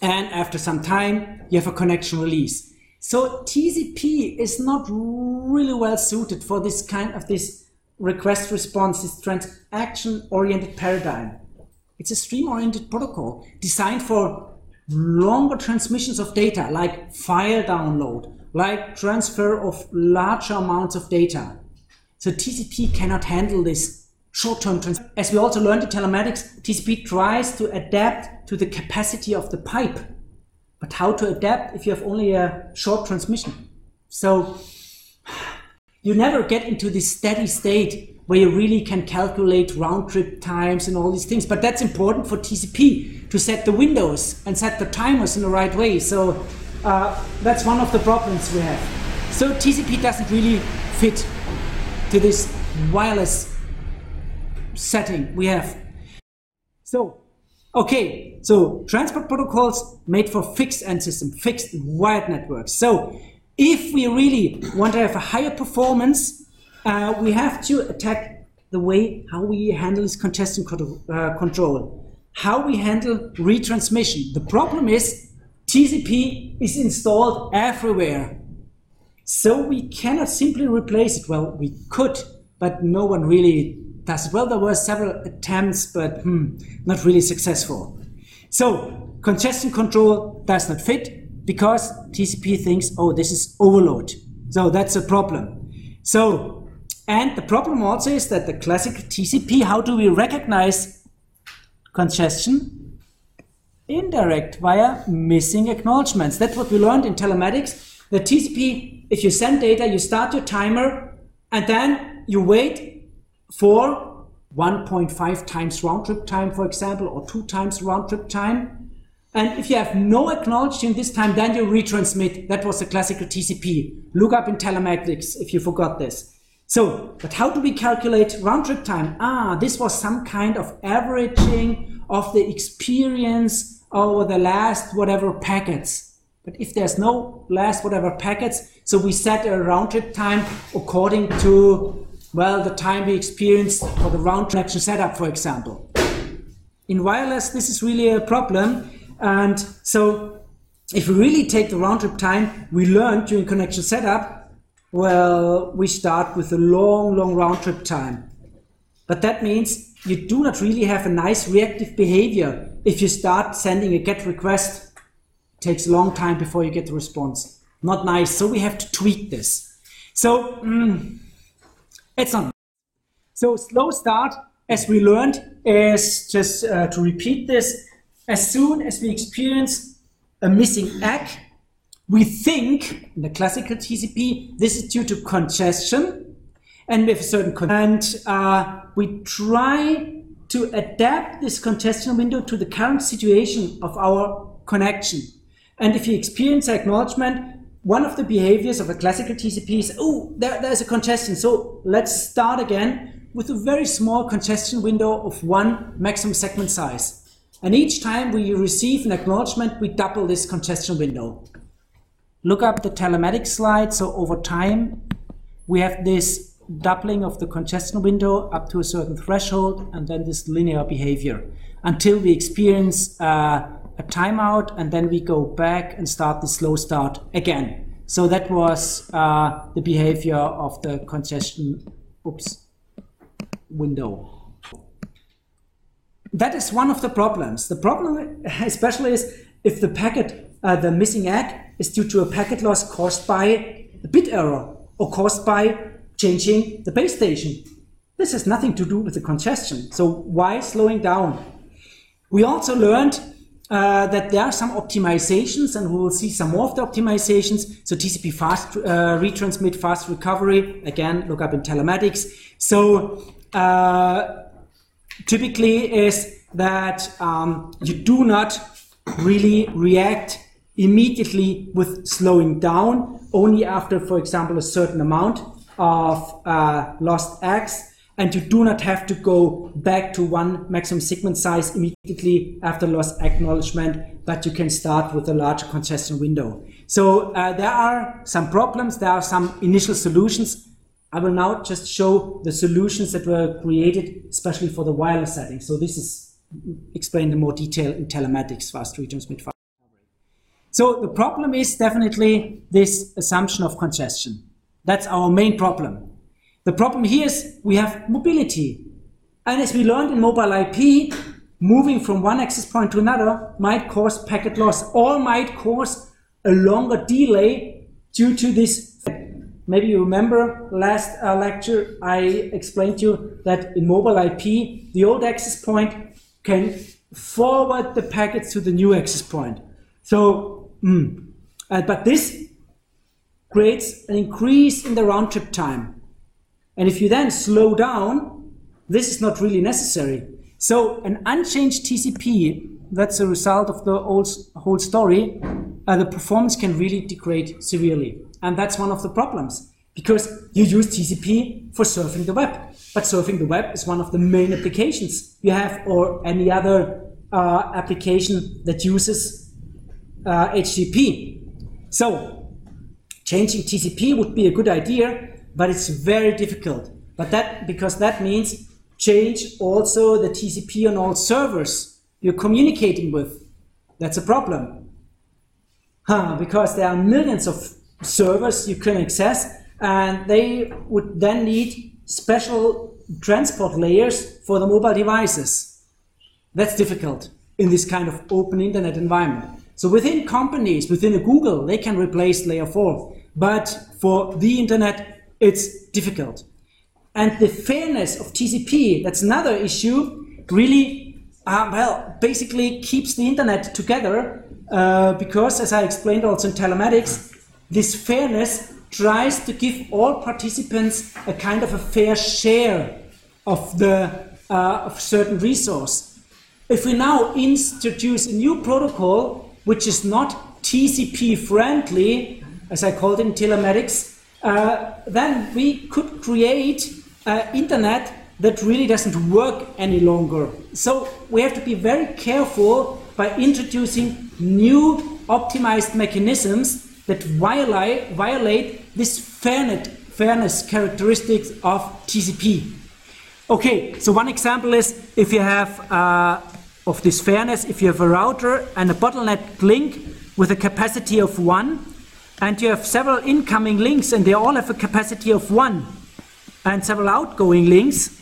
and 0.00 0.26
after 0.28 0.58
some 0.58 0.80
time, 0.80 1.42
you 1.50 1.58
have 1.58 1.66
a 1.66 1.72
connection 1.72 2.20
release. 2.20 2.71
So 3.04 3.42
TCP 3.42 4.38
is 4.38 4.60
not 4.60 4.86
really 4.88 5.74
well 5.74 5.98
suited 5.98 6.44
for 6.44 6.60
this 6.60 6.82
kind 6.82 7.12
of 7.14 7.26
this 7.26 7.68
request 7.98 8.52
response, 8.52 9.02
this 9.02 9.20
transaction 9.20 10.28
oriented 10.30 10.76
paradigm. 10.76 11.36
It's 11.98 12.12
a 12.12 12.16
stream 12.16 12.48
oriented 12.48 12.92
protocol 12.92 13.44
designed 13.58 14.02
for 14.02 14.54
longer 14.88 15.56
transmissions 15.56 16.20
of 16.20 16.32
data, 16.34 16.68
like 16.70 17.12
file 17.12 17.64
download, 17.64 18.38
like 18.52 18.94
transfer 18.94 19.60
of 19.60 19.84
larger 19.90 20.54
amounts 20.54 20.94
of 20.94 21.08
data. 21.08 21.58
So 22.18 22.30
TCP 22.30 22.94
cannot 22.94 23.24
handle 23.24 23.64
this 23.64 24.06
short-term. 24.30 24.80
As 25.16 25.32
we 25.32 25.38
also 25.38 25.60
learned 25.60 25.82
in 25.82 25.88
telematics, 25.88 26.60
TCP 26.60 27.04
tries 27.04 27.56
to 27.58 27.68
adapt 27.72 28.46
to 28.48 28.56
the 28.56 28.66
capacity 28.66 29.34
of 29.34 29.50
the 29.50 29.58
pipe. 29.58 29.98
But 30.82 30.94
how 30.94 31.12
to 31.12 31.28
adapt 31.28 31.76
if 31.76 31.86
you 31.86 31.94
have 31.94 32.02
only 32.02 32.32
a 32.32 32.68
short 32.74 33.06
transmission? 33.06 33.68
So 34.08 34.58
you 36.02 36.12
never 36.12 36.42
get 36.42 36.64
into 36.64 36.90
this 36.90 37.16
steady 37.16 37.46
state 37.46 38.20
where 38.26 38.40
you 38.40 38.50
really 38.50 38.80
can 38.80 39.06
calculate 39.06 39.76
round 39.76 40.10
trip 40.10 40.40
times 40.40 40.88
and 40.88 40.96
all 40.96 41.12
these 41.12 41.24
things. 41.24 41.46
But 41.46 41.62
that's 41.62 41.82
important 41.82 42.26
for 42.26 42.36
TCP 42.36 43.30
to 43.30 43.38
set 43.38 43.64
the 43.64 43.70
windows 43.70 44.42
and 44.44 44.58
set 44.58 44.80
the 44.80 44.86
timers 44.86 45.36
in 45.36 45.42
the 45.42 45.48
right 45.48 45.72
way. 45.76 46.00
So 46.00 46.44
uh, 46.84 47.24
that's 47.42 47.64
one 47.64 47.78
of 47.78 47.92
the 47.92 48.00
problems 48.00 48.52
we 48.52 48.60
have. 48.60 49.32
So 49.32 49.54
TCP 49.54 50.02
doesn't 50.02 50.28
really 50.32 50.58
fit 50.98 51.24
to 52.10 52.18
this 52.18 52.52
wireless 52.90 53.56
setting 54.74 55.36
we 55.36 55.46
have. 55.46 55.76
So, 56.82 57.21
okay, 57.74 58.38
so 58.42 58.84
transport 58.88 59.28
protocols 59.28 59.98
made 60.06 60.28
for 60.28 60.42
fixed 60.56 60.82
end 60.82 61.02
system, 61.02 61.30
fixed 61.30 61.68
wired 61.74 62.28
networks. 62.28 62.72
So 62.72 63.18
if 63.56 63.92
we 63.92 64.06
really 64.06 64.62
want 64.74 64.94
to 64.94 64.98
have 64.98 65.14
a 65.14 65.20
higher 65.20 65.50
performance, 65.50 66.44
uh, 66.84 67.14
we 67.20 67.32
have 67.32 67.64
to 67.66 67.80
attack 67.88 68.48
the 68.70 68.80
way 68.80 69.24
how 69.30 69.42
we 69.42 69.68
handle 69.70 70.02
this 70.02 70.16
congestion 70.16 70.64
uh, 71.08 71.34
control, 71.38 72.16
how 72.32 72.66
we 72.66 72.78
handle 72.78 73.18
retransmission. 73.34 74.32
The 74.32 74.40
problem 74.40 74.88
is 74.88 75.30
TCP 75.66 76.56
is 76.60 76.76
installed 76.76 77.54
everywhere. 77.54 78.38
So 79.24 79.62
we 79.62 79.88
cannot 79.88 80.28
simply 80.28 80.66
replace 80.66 81.18
it. 81.18 81.28
Well, 81.28 81.52
we 81.52 81.74
could, 81.90 82.18
but 82.58 82.82
no 82.82 83.04
one 83.04 83.24
really 83.24 83.78
does. 84.04 84.32
Well, 84.32 84.46
there 84.46 84.58
were 84.58 84.74
several 84.74 85.22
attempts, 85.22 85.86
but 85.86 86.22
hmm, 86.22 86.58
not 86.84 87.04
really 87.04 87.20
successful. 87.20 87.98
So 88.50 89.18
congestion 89.22 89.70
control 89.70 90.42
does 90.46 90.68
not 90.68 90.80
fit 90.80 91.44
because 91.44 91.92
TCP 92.10 92.62
thinks, 92.62 92.90
oh, 92.98 93.12
this 93.12 93.30
is 93.30 93.56
overload. 93.58 94.12
So 94.50 94.70
that's 94.70 94.96
a 94.96 95.02
problem. 95.02 95.70
So, 96.02 96.68
and 97.08 97.36
the 97.36 97.42
problem 97.42 97.82
also 97.82 98.10
is 98.10 98.28
that 98.28 98.46
the 98.46 98.54
classic 98.54 98.94
TCP, 99.08 99.62
how 99.62 99.80
do 99.80 99.96
we 99.96 100.08
recognize 100.08 101.06
congestion? 101.92 102.98
Indirect 103.88 104.56
via 104.56 105.02
missing 105.08 105.68
acknowledgements. 105.68 106.38
That's 106.38 106.56
what 106.56 106.70
we 106.70 106.78
learned 106.78 107.06
in 107.06 107.14
telematics. 107.14 108.00
The 108.10 108.20
TCP, 108.20 109.06
if 109.10 109.24
you 109.24 109.30
send 109.30 109.60
data, 109.60 109.86
you 109.86 109.98
start 109.98 110.34
your 110.34 110.44
timer 110.44 111.18
and 111.50 111.66
then 111.66 112.24
you 112.28 112.42
wait 112.42 113.01
for 113.56 114.26
1.5 114.56 115.46
times 115.46 115.82
round 115.82 116.06
trip 116.06 116.26
time, 116.26 116.52
for 116.52 116.66
example, 116.66 117.08
or 117.08 117.26
two 117.26 117.44
times 117.46 117.82
round 117.82 118.08
trip 118.08 118.28
time 118.28 118.82
and 119.34 119.58
if 119.58 119.70
you 119.70 119.76
have 119.76 119.96
no 119.96 120.30
acknowledgement 120.30 120.96
this 120.96 121.10
time, 121.10 121.34
then 121.34 121.54
you 121.56 121.64
retransmit. 121.64 122.48
That 122.48 122.66
was 122.66 122.80
the 122.80 122.86
classical 122.86 123.26
TCP. 123.26 124.02
Look 124.14 124.34
up 124.34 124.46
in 124.46 124.56
telematics 124.56 125.40
if 125.40 125.54
you 125.54 125.60
forgot 125.60 125.98
this. 125.98 126.38
So, 126.66 127.16
but 127.18 127.32
how 127.32 127.50
do 127.50 127.60
we 127.60 127.72
calculate 127.72 128.36
round 128.42 128.66
trip 128.66 128.84
time? 128.84 129.16
Ah, 129.20 129.56
this 129.56 129.78
was 129.78 129.98
some 129.98 130.26
kind 130.26 130.58
of 130.58 130.78
averaging 130.82 132.02
of 132.10 132.32
the 132.34 132.46
experience 132.46 133.82
over 133.90 134.24
the 134.26 134.38
last 134.38 134.94
whatever 134.96 135.32
packets. 135.32 136.18
But 136.44 136.56
if 136.58 136.74
there's 136.74 136.98
no 136.98 137.46
last 137.48 137.84
whatever 137.84 138.10
packets, 138.10 138.68
so 138.84 138.98
we 138.98 139.12
set 139.12 139.46
a 139.46 139.56
round 139.56 139.92
trip 139.92 140.12
time 140.12 140.44
according 140.74 141.28
to, 141.40 142.06
well, 142.34 142.62
the 142.62 142.74
time 142.74 143.06
we 143.06 143.14
experienced 143.14 143.80
for 143.98 144.10
the 144.10 144.18
round 144.18 144.50
connection 144.50 144.80
setup, 144.80 145.16
for 145.16 145.28
example. 145.28 145.90
In 146.88 147.04
wireless, 147.04 147.50
this 147.50 147.68
is 147.68 147.82
really 147.82 148.08
a 148.08 148.20
problem 148.20 148.90
and 149.20 149.58
so 149.82 150.40
if 150.94 151.08
we 151.08 151.14
really 151.14 151.46
take 151.46 151.70
the 151.70 151.76
round 151.76 152.00
trip 152.00 152.18
time 152.18 152.68
we 152.72 152.86
learned 152.86 153.28
during 153.28 153.46
connection 153.46 153.82
setup, 153.82 154.52
well, 154.90 155.72
we 155.74 155.86
start 155.86 156.36
with 156.36 156.52
a 156.52 156.58
long, 156.58 157.16
long 157.16 157.34
round 157.34 157.62
trip 157.62 157.84
time. 157.84 158.28
But 159.06 159.22
that 159.22 159.42
means 159.42 159.94
you 160.04 160.28
do 160.28 160.42
not 160.42 160.60
really 160.60 160.84
have 160.84 161.06
a 161.06 161.08
nice 161.08 161.48
reactive 161.48 161.96
behavior 161.96 162.76
if 162.84 163.00
you 163.00 163.08
start 163.08 163.56
sending 163.56 163.94
a 163.94 163.98
GET 163.98 164.26
request. 164.26 164.92
It 165.54 165.60
takes 165.60 165.86
a 165.86 165.92
long 165.92 166.14
time 166.14 166.38
before 166.38 166.64
you 166.64 166.70
get 166.70 166.86
the 166.86 166.92
response. 166.92 167.62
Not 167.82 168.04
nice. 168.04 168.36
So 168.36 168.46
we 168.46 168.58
have 168.58 168.76
to 168.78 168.92
tweak 168.92 169.30
this. 169.30 169.78
So 170.14 170.56
mm, 170.62 171.18
it's 172.22 172.32
not. 172.32 172.52
So 173.34 173.56
slow 173.56 173.90
start, 173.90 174.34
as 174.68 174.88
we 174.88 175.00
learned, 175.00 175.42
is 175.64 176.28
just 176.30 176.64
uh, 176.64 176.86
to 176.88 177.00
repeat 177.00 177.46
this 177.46 177.88
as 178.28 178.50
soon 178.50 178.82
as 178.82 179.00
we 179.02 179.10
experience 179.10 179.98
a 180.40 180.48
missing 180.48 181.02
ACK, 181.02 181.38
we 182.08 182.24
think, 182.24 183.10
in 183.16 183.22
the 183.22 183.30
classical 183.30 183.76
TCP, 183.76 184.58
this 184.58 184.76
is 184.76 184.92
due 184.92 185.04
to 185.04 185.16
congestion, 185.22 186.36
and 186.88 187.04
we 187.04 187.12
have 187.12 187.20
a 187.20 187.24
certain 187.24 187.54
con 187.54 187.70
and 187.70 188.16
uh, 188.26 188.80
we 188.94 189.20
try 189.20 190.22
to 190.48 190.64
adapt 190.72 191.40
this 191.40 191.58
congestion 191.58 192.16
window 192.16 192.40
to 192.40 192.56
the 192.56 192.66
current 192.66 193.02
situation 193.02 193.78
of 193.82 193.96
our 193.96 194.56
connection. 194.66 195.20
And 195.78 195.96
if 195.96 196.06
you 196.06 196.16
experience 196.16 196.68
acknowledgement, 196.68 197.61
one 197.82 198.04
of 198.04 198.16
the 198.16 198.22
behaviors 198.22 198.78
of 198.78 198.88
a 198.88 198.94
classical 198.94 199.34
TCP 199.34 199.78
is, 199.78 199.96
oh, 199.98 200.32
there, 200.36 200.60
there's 200.62 200.80
a 200.80 200.84
congestion, 200.84 201.34
so 201.34 201.80
let's 201.84 202.30
start 202.30 202.60
again 202.60 203.28
with 203.34 203.50
a 203.50 203.54
very 203.54 203.86
small 203.86 204.28
congestion 204.28 204.82
window 204.82 205.22
of 205.22 205.42
one 205.42 205.94
maximum 205.96 206.34
segment 206.34 206.70
size. 206.70 207.18
And 207.62 207.74
each 207.74 208.02
time 208.02 208.30
we 208.30 208.54
receive 208.54 209.06
an 209.06 209.12
acknowledgement, 209.12 209.80
we 209.80 209.88
double 209.88 210.26
this 210.26 210.48
congestion 210.48 210.98
window. 210.98 211.44
Look 212.44 212.62
up 212.62 212.82
the 212.82 212.90
telematics 212.90 213.48
slide. 213.48 213.94
So 213.94 214.12
over 214.14 214.40
time, 214.40 215.02
we 215.66 215.80
have 215.80 216.04
this 216.04 216.54
doubling 216.78 217.24
of 217.24 217.38
the 217.38 217.46
congestion 217.46 218.02
window 218.02 218.48
up 218.50 218.68
to 218.70 218.80
a 218.80 218.84
certain 218.84 219.16
threshold, 219.16 219.88
and 219.92 220.08
then 220.08 220.24
this 220.24 220.48
linear 220.48 220.84
behavior 220.84 221.44
until 221.84 222.18
we 222.18 222.30
experience 222.30 223.20
uh, 223.20 223.68
a 223.98 224.02
timeout, 224.02 224.72
and 224.78 224.92
then 224.92 225.08
we 225.08 225.20
go 225.20 225.44
back 225.44 225.96
and 225.98 226.08
start 226.08 226.40
the 226.40 226.48
slow 226.48 226.76
start 226.76 227.18
again. 227.34 227.94
So 228.06 228.26
that 228.28 228.50
was 228.50 229.10
uh, 229.12 229.68
the 229.74 229.80
behavior 229.80 230.36
of 230.36 230.80
the 230.82 230.98
congestion 231.06 231.84
oops, 232.26 232.66
window 233.70 234.42
that 236.32 236.54
is 236.54 236.72
one 236.72 236.90
of 236.90 237.02
the 237.02 237.08
problems. 237.08 237.68
The 237.68 237.76
problem 237.76 238.42
especially 238.60 239.12
is 239.12 239.34
if 239.64 239.80
the 239.80 239.88
packet, 239.88 240.56
uh, 240.62 240.76
the 240.76 240.90
missing 240.90 241.28
ACK 241.28 241.74
is 241.78 241.92
due 241.92 242.08
to 242.08 242.20
a 242.20 242.26
packet 242.26 242.62
loss 242.62 242.90
caused 242.90 243.26
by 243.26 243.44
a 244.04 244.08
bit 244.08 244.28
error 244.28 244.76
or 244.98 245.10
caused 245.10 245.44
by 245.44 245.78
changing 246.16 246.82
the 246.84 246.92
base 246.92 247.16
station. 247.16 247.64
This 248.16 248.32
has 248.32 248.46
nothing 248.46 248.74
to 248.74 248.84
do 248.84 249.00
with 249.00 249.14
the 249.14 249.20
congestion. 249.20 249.90
So 249.92 250.08
why 250.08 250.60
slowing 250.60 251.00
down? 251.00 251.44
We 252.30 252.44
also 252.44 252.74
learned 252.74 253.20
uh, 253.72 254.06
that 254.08 254.30
there 254.30 254.44
are 254.44 254.52
some 254.52 254.72
optimizations, 254.72 255.76
and 255.76 255.90
we 255.90 255.98
will 255.98 256.10
see 256.10 256.28
some 256.28 256.50
more 256.50 256.68
of 256.68 256.74
the 256.76 256.82
optimizations. 256.82 257.78
So 257.84 257.96
TCP 257.96 258.34
fast 258.34 258.76
uh, 258.76 259.18
retransmit, 259.18 259.76
fast 259.76 260.10
recovery. 260.10 260.82
Again, 260.84 261.26
look 261.26 261.40
up 261.40 261.54
in 261.54 261.62
telematics. 261.62 262.26
So 262.58 263.34
uh, 263.54 264.42
typically 265.26 265.90
is 266.06 266.38
that 266.52 267.18
um, 267.18 267.72
you 267.80 267.94
do 267.94 268.24
not 268.24 268.60
really 269.20 269.68
react 269.72 270.38
immediately 270.76 271.70
with 271.72 272.06
slowing 272.06 272.60
down, 272.60 273.26
only 273.32 273.64
after, 273.64 273.98
for 273.98 274.18
example, 274.18 274.58
a 274.58 274.62
certain 274.62 275.00
amount 275.00 275.40
of 275.78 276.42
uh, 276.44 276.92
lost 277.00 277.40
ACKs, 277.40 277.91
and 278.18 278.34
you 278.34 278.40
do 278.40 278.64
not 278.64 278.80
have 278.80 279.06
to 279.06 279.14
go 279.14 279.72
back 279.76 280.12
to 280.14 280.22
one 280.22 280.70
maximum 280.70 281.00
segment 281.00 281.38
size 281.38 281.74
immediately 281.74 282.58
after 282.62 282.86
loss 282.86 283.18
acknowledgement, 283.20 284.24
but 284.24 284.44
you 284.44 284.52
can 284.52 284.68
start 284.70 285.14
with 285.14 285.28
a 285.28 285.34
larger 285.34 285.66
congestion 285.66 286.18
window. 286.18 286.64
So 286.86 287.32
uh, 287.32 287.52
there 287.54 287.70
are 287.70 288.20
some 288.24 288.50
problems, 288.50 288.98
there 288.98 289.10
are 289.10 289.22
some 289.22 289.58
initial 289.62 289.94
solutions, 289.94 290.68
I 291.12 291.18
will 291.18 291.32
now 291.32 291.62
just 291.62 291.86
show 291.86 292.40
the 292.42 292.52
solutions 292.52 293.12
that 293.12 293.26
were 293.26 293.60
created 293.60 294.24
especially 294.30 294.68
for 294.68 294.82
the 294.82 294.92
wireless 294.92 295.34
setting. 295.34 295.60
So 295.60 295.78
this 295.78 295.98
is 295.98 296.38
explained 296.94 297.32
in 297.34 297.40
more 297.40 297.52
detail 297.52 297.92
in 297.92 298.06
telematics, 298.06 298.72
fast 298.72 298.96
retransmit 298.96 299.42
fast 299.42 299.56
recovery. 299.78 300.06
So 300.70 301.02
the 301.02 301.08
problem 301.08 301.52
is 301.52 301.76
definitely 301.76 302.62
this 302.70 303.12
assumption 303.18 303.62
of 303.62 303.76
congestion. 303.76 304.42
That's 304.86 305.06
our 305.06 305.28
main 305.30 305.58
problem. 305.58 306.11
The 306.64 306.72
problem 306.72 307.04
here 307.04 307.26
is 307.26 307.58
we 307.62 307.76
have 307.76 308.08
mobility. 308.08 308.86
And 309.44 309.60
as 309.60 309.74
we 309.74 309.84
learned 309.84 310.12
in 310.12 310.20
mobile 310.20 310.52
IP, 310.52 311.12
moving 311.58 312.00
from 312.00 312.22
one 312.22 312.40
access 312.40 312.66
point 312.66 312.92
to 312.92 312.98
another 312.98 313.54
might 313.58 313.88
cause 313.88 314.24
packet 314.24 314.58
loss 314.58 314.90
or 314.92 315.18
might 315.18 315.56
cause 315.56 316.10
a 316.44 316.50
longer 316.50 317.04
delay 317.06 317.86
due 318.12 318.36
to 318.36 318.52
this 318.52 318.92
maybe 319.66 319.86
you 319.86 320.00
remember 320.00 320.68
last 320.72 321.10
uh, 321.22 321.34
lecture 321.36 321.96
I 322.02 322.18
explained 322.52 322.98
to 322.98 323.04
you 323.04 323.40
that 323.44 323.76
in 323.76 323.86
mobile 323.86 324.18
IP, 324.18 324.92
the 324.92 325.04
old 325.04 325.24
access 325.24 325.64
point 325.64 325.94
can 326.42 326.78
forward 327.14 327.94
the 327.94 328.02
packets 328.02 328.52
to 328.52 328.60
the 328.60 328.72
new 328.72 328.94
access 328.94 329.22
point. 329.22 329.60
So, 330.02 330.70
mm, 330.82 331.26
uh, 331.70 331.82
but 331.82 332.04
this 332.04 332.44
creates 333.50 334.08
an 334.08 334.16
increase 334.16 334.84
in 334.84 334.94
the 334.94 335.04
round 335.04 335.30
trip 335.30 335.52
time. 335.52 336.01
And 336.76 336.88
if 336.88 337.00
you 337.00 337.08
then 337.08 337.30
slow 337.30 337.74
down, 337.74 338.52
this 338.88 339.08
is 339.08 339.20
not 339.20 339.40
really 339.40 339.60
necessary. 339.60 340.26
So 340.58 341.02
an 341.02 341.22
unchanged 341.26 341.84
TCP, 341.86 342.78
that's 342.92 343.20
a 343.20 343.26
result 343.26 343.68
of 343.68 343.84
the 343.84 343.92
old, 343.92 344.28
whole 344.56 344.78
story, 344.78 345.40
uh, 345.86 345.96
the 345.96 346.06
performance 346.06 346.56
can 346.56 346.78
really 346.78 347.00
degrade 347.00 347.62
severely. 347.62 348.18
And 348.42 348.56
that's 348.56 348.78
one 348.78 348.90
of 348.90 349.02
the 349.02 349.08
problems 349.08 349.72
because 349.94 350.48
you 350.52 350.64
use 350.64 350.86
TCP 350.86 351.74
for 351.74 351.84
surfing 351.84 352.26
the 352.26 352.34
web. 352.34 352.52
But 352.94 353.04
surfing 353.04 353.38
the 353.38 353.46
web 353.46 353.74
is 353.74 353.86
one 353.86 354.00
of 354.00 354.12
the 354.12 354.18
main 354.18 354.52
applications 354.52 355.36
you 355.42 355.50
have 355.50 355.86
or 355.86 356.26
any 356.26 356.50
other 356.50 357.02
uh, 357.32 357.72
application 357.74 358.62
that 358.64 358.84
uses 358.84 359.52
uh, 360.26 360.48
HTTP. 360.48 361.42
So 361.90 362.56
changing 363.24 363.62
TCP 363.62 364.16
would 364.16 364.34
be 364.34 364.46
a 364.46 364.50
good 364.50 364.68
idea, 364.68 365.31
but 365.54 365.70
it's 365.70 365.88
very 365.88 366.36
difficult. 366.36 366.90
But 367.16 367.30
that 367.30 367.66
because 367.66 367.98
that 367.98 368.22
means 368.22 368.68
change 368.98 369.58
also 369.60 370.20
the 370.22 370.28
TCP 370.28 370.88
on 370.88 370.96
all 370.96 371.14
servers 371.14 372.00
you're 372.20 372.34
communicating 372.34 373.10
with. 373.10 373.44
That's 373.98 374.16
a 374.16 374.22
problem. 374.22 374.90
Huh, 376.04 376.36
because 376.38 376.76
there 376.76 376.88
are 376.88 376.96
millions 376.96 377.46
of 377.46 377.74
servers 378.02 378.68
you 378.68 378.76
can 378.76 378.96
access, 378.96 379.56
and 379.80 380.28
they 380.28 380.72
would 380.88 381.20
then 381.20 381.44
need 381.44 381.96
special 382.06 382.96
transport 383.20 383.78
layers 383.78 384.38
for 384.46 384.58
the 384.58 384.66
mobile 384.66 384.94
devices. 384.94 385.84
That's 386.54 386.76
difficult 386.76 387.30
in 387.58 387.70
this 387.70 387.84
kind 387.84 388.08
of 388.08 388.20
open 388.30 388.60
internet 388.60 388.96
environment. 388.96 389.62
So 389.76 389.88
within 389.88 390.26
companies, 390.26 390.90
within 390.90 391.14
a 391.14 391.18
Google, 391.18 391.66
they 391.66 391.78
can 391.78 391.96
replace 391.96 392.46
layer 392.46 392.66
4. 392.66 393.16
But 393.34 393.76
for 394.00 394.36
the 394.36 394.58
internet, 394.58 395.21
it's 395.42 395.86
difficult. 395.88 396.44
And 397.14 397.38
the 397.40 397.48
fairness 397.48 398.18
of 398.20 398.32
TCP, 398.32 399.02
that's 399.02 399.22
another 399.22 399.54
issue, 399.54 400.24
really, 400.50 401.18
uh, 401.46 401.68
well, 401.70 402.16
basically 402.20 402.80
keeps 402.80 403.16
the 403.16 403.26
internet 403.26 403.74
together 403.74 404.44
uh, 404.70 405.14
because, 405.14 405.60
as 405.60 405.72
I 405.72 405.82
explained 405.82 406.24
also 406.24 406.48
in 406.48 406.54
telematics, 406.54 407.36
this 407.70 407.94
fairness 407.94 408.72
tries 408.90 409.44
to 409.46 409.52
give 409.52 409.92
all 409.92 410.22
participants 410.22 411.14
a 411.26 411.32
kind 411.32 411.62
of 411.62 411.74
a 411.74 411.78
fair 411.78 412.14
share 412.14 413.00
of 413.46 413.78
the 413.78 414.10
uh, 414.48 414.84
of 414.86 415.00
certain 415.00 415.38
resource. 415.38 416.20
If 416.68 416.86
we 416.86 416.92
now 416.92 417.34
introduce 417.34 418.26
a 418.26 418.32
new 418.32 418.60
protocol 418.62 419.50
which 419.64 419.86
is 419.86 420.04
not 420.04 420.62
TCP 420.62 421.36
friendly, 421.38 422.44
as 422.70 422.84
I 422.84 422.92
called 422.92 423.20
it 423.20 423.26
in 423.26 423.32
telematics, 423.32 424.11
uh, 424.42 424.92
then 425.06 425.54
we 425.54 425.86
could 425.88 426.22
create 426.22 426.94
uh, 427.26 427.46
internet 427.54 428.12
that 428.40 428.60
really 428.62 428.86
doesn't 428.86 429.30
work 429.30 429.68
any 429.78 430.00
longer. 430.00 430.48
So 430.72 431.08
we 431.30 431.42
have 431.42 431.54
to 431.54 431.60
be 431.60 431.74
very 431.74 432.14
careful 432.14 433.02
by 433.16 433.36
introducing 433.36 434.30
new 434.40 435.20
optimized 435.28 435.94
mechanisms 435.94 437.04
that 437.06 437.22
violate, 437.22 438.12
violate 438.12 438.94
this 438.96 439.18
fairness, 439.18 439.88
fairness 439.88 440.68
characteristics 440.68 441.50
of 441.62 441.82
TCP. 442.06 442.72
Okay, 443.50 443.98
so 443.98 444.12
one 444.12 444.28
example 444.28 444.74
is 444.74 445.12
if 445.16 445.32
you 445.32 445.40
have 445.40 445.92
uh, 445.92 446.40
of 446.86 447.02
this 447.02 447.20
fairness, 447.20 447.64
if 447.64 447.80
you 447.80 447.88
have 447.88 448.00
a 448.00 448.08
router 448.08 448.66
and 448.76 448.90
a 448.90 448.94
bottleneck 448.94 449.62
link 449.62 450.00
with 450.36 450.50
a 450.50 450.56
capacity 450.56 451.20
of 451.20 451.38
one, 451.38 451.91
and 452.40 452.60
you 452.60 452.68
have 452.68 452.86
several 452.86 453.18
incoming 453.18 453.78
links 453.78 454.12
and 454.12 454.24
they 454.24 454.32
all 454.32 454.54
have 454.54 454.70
a 454.70 454.74
capacity 454.74 455.30
of 455.30 455.50
one, 455.50 455.86
and 456.64 456.84
several 456.84 457.08
outgoing 457.08 457.66
links, 457.66 458.20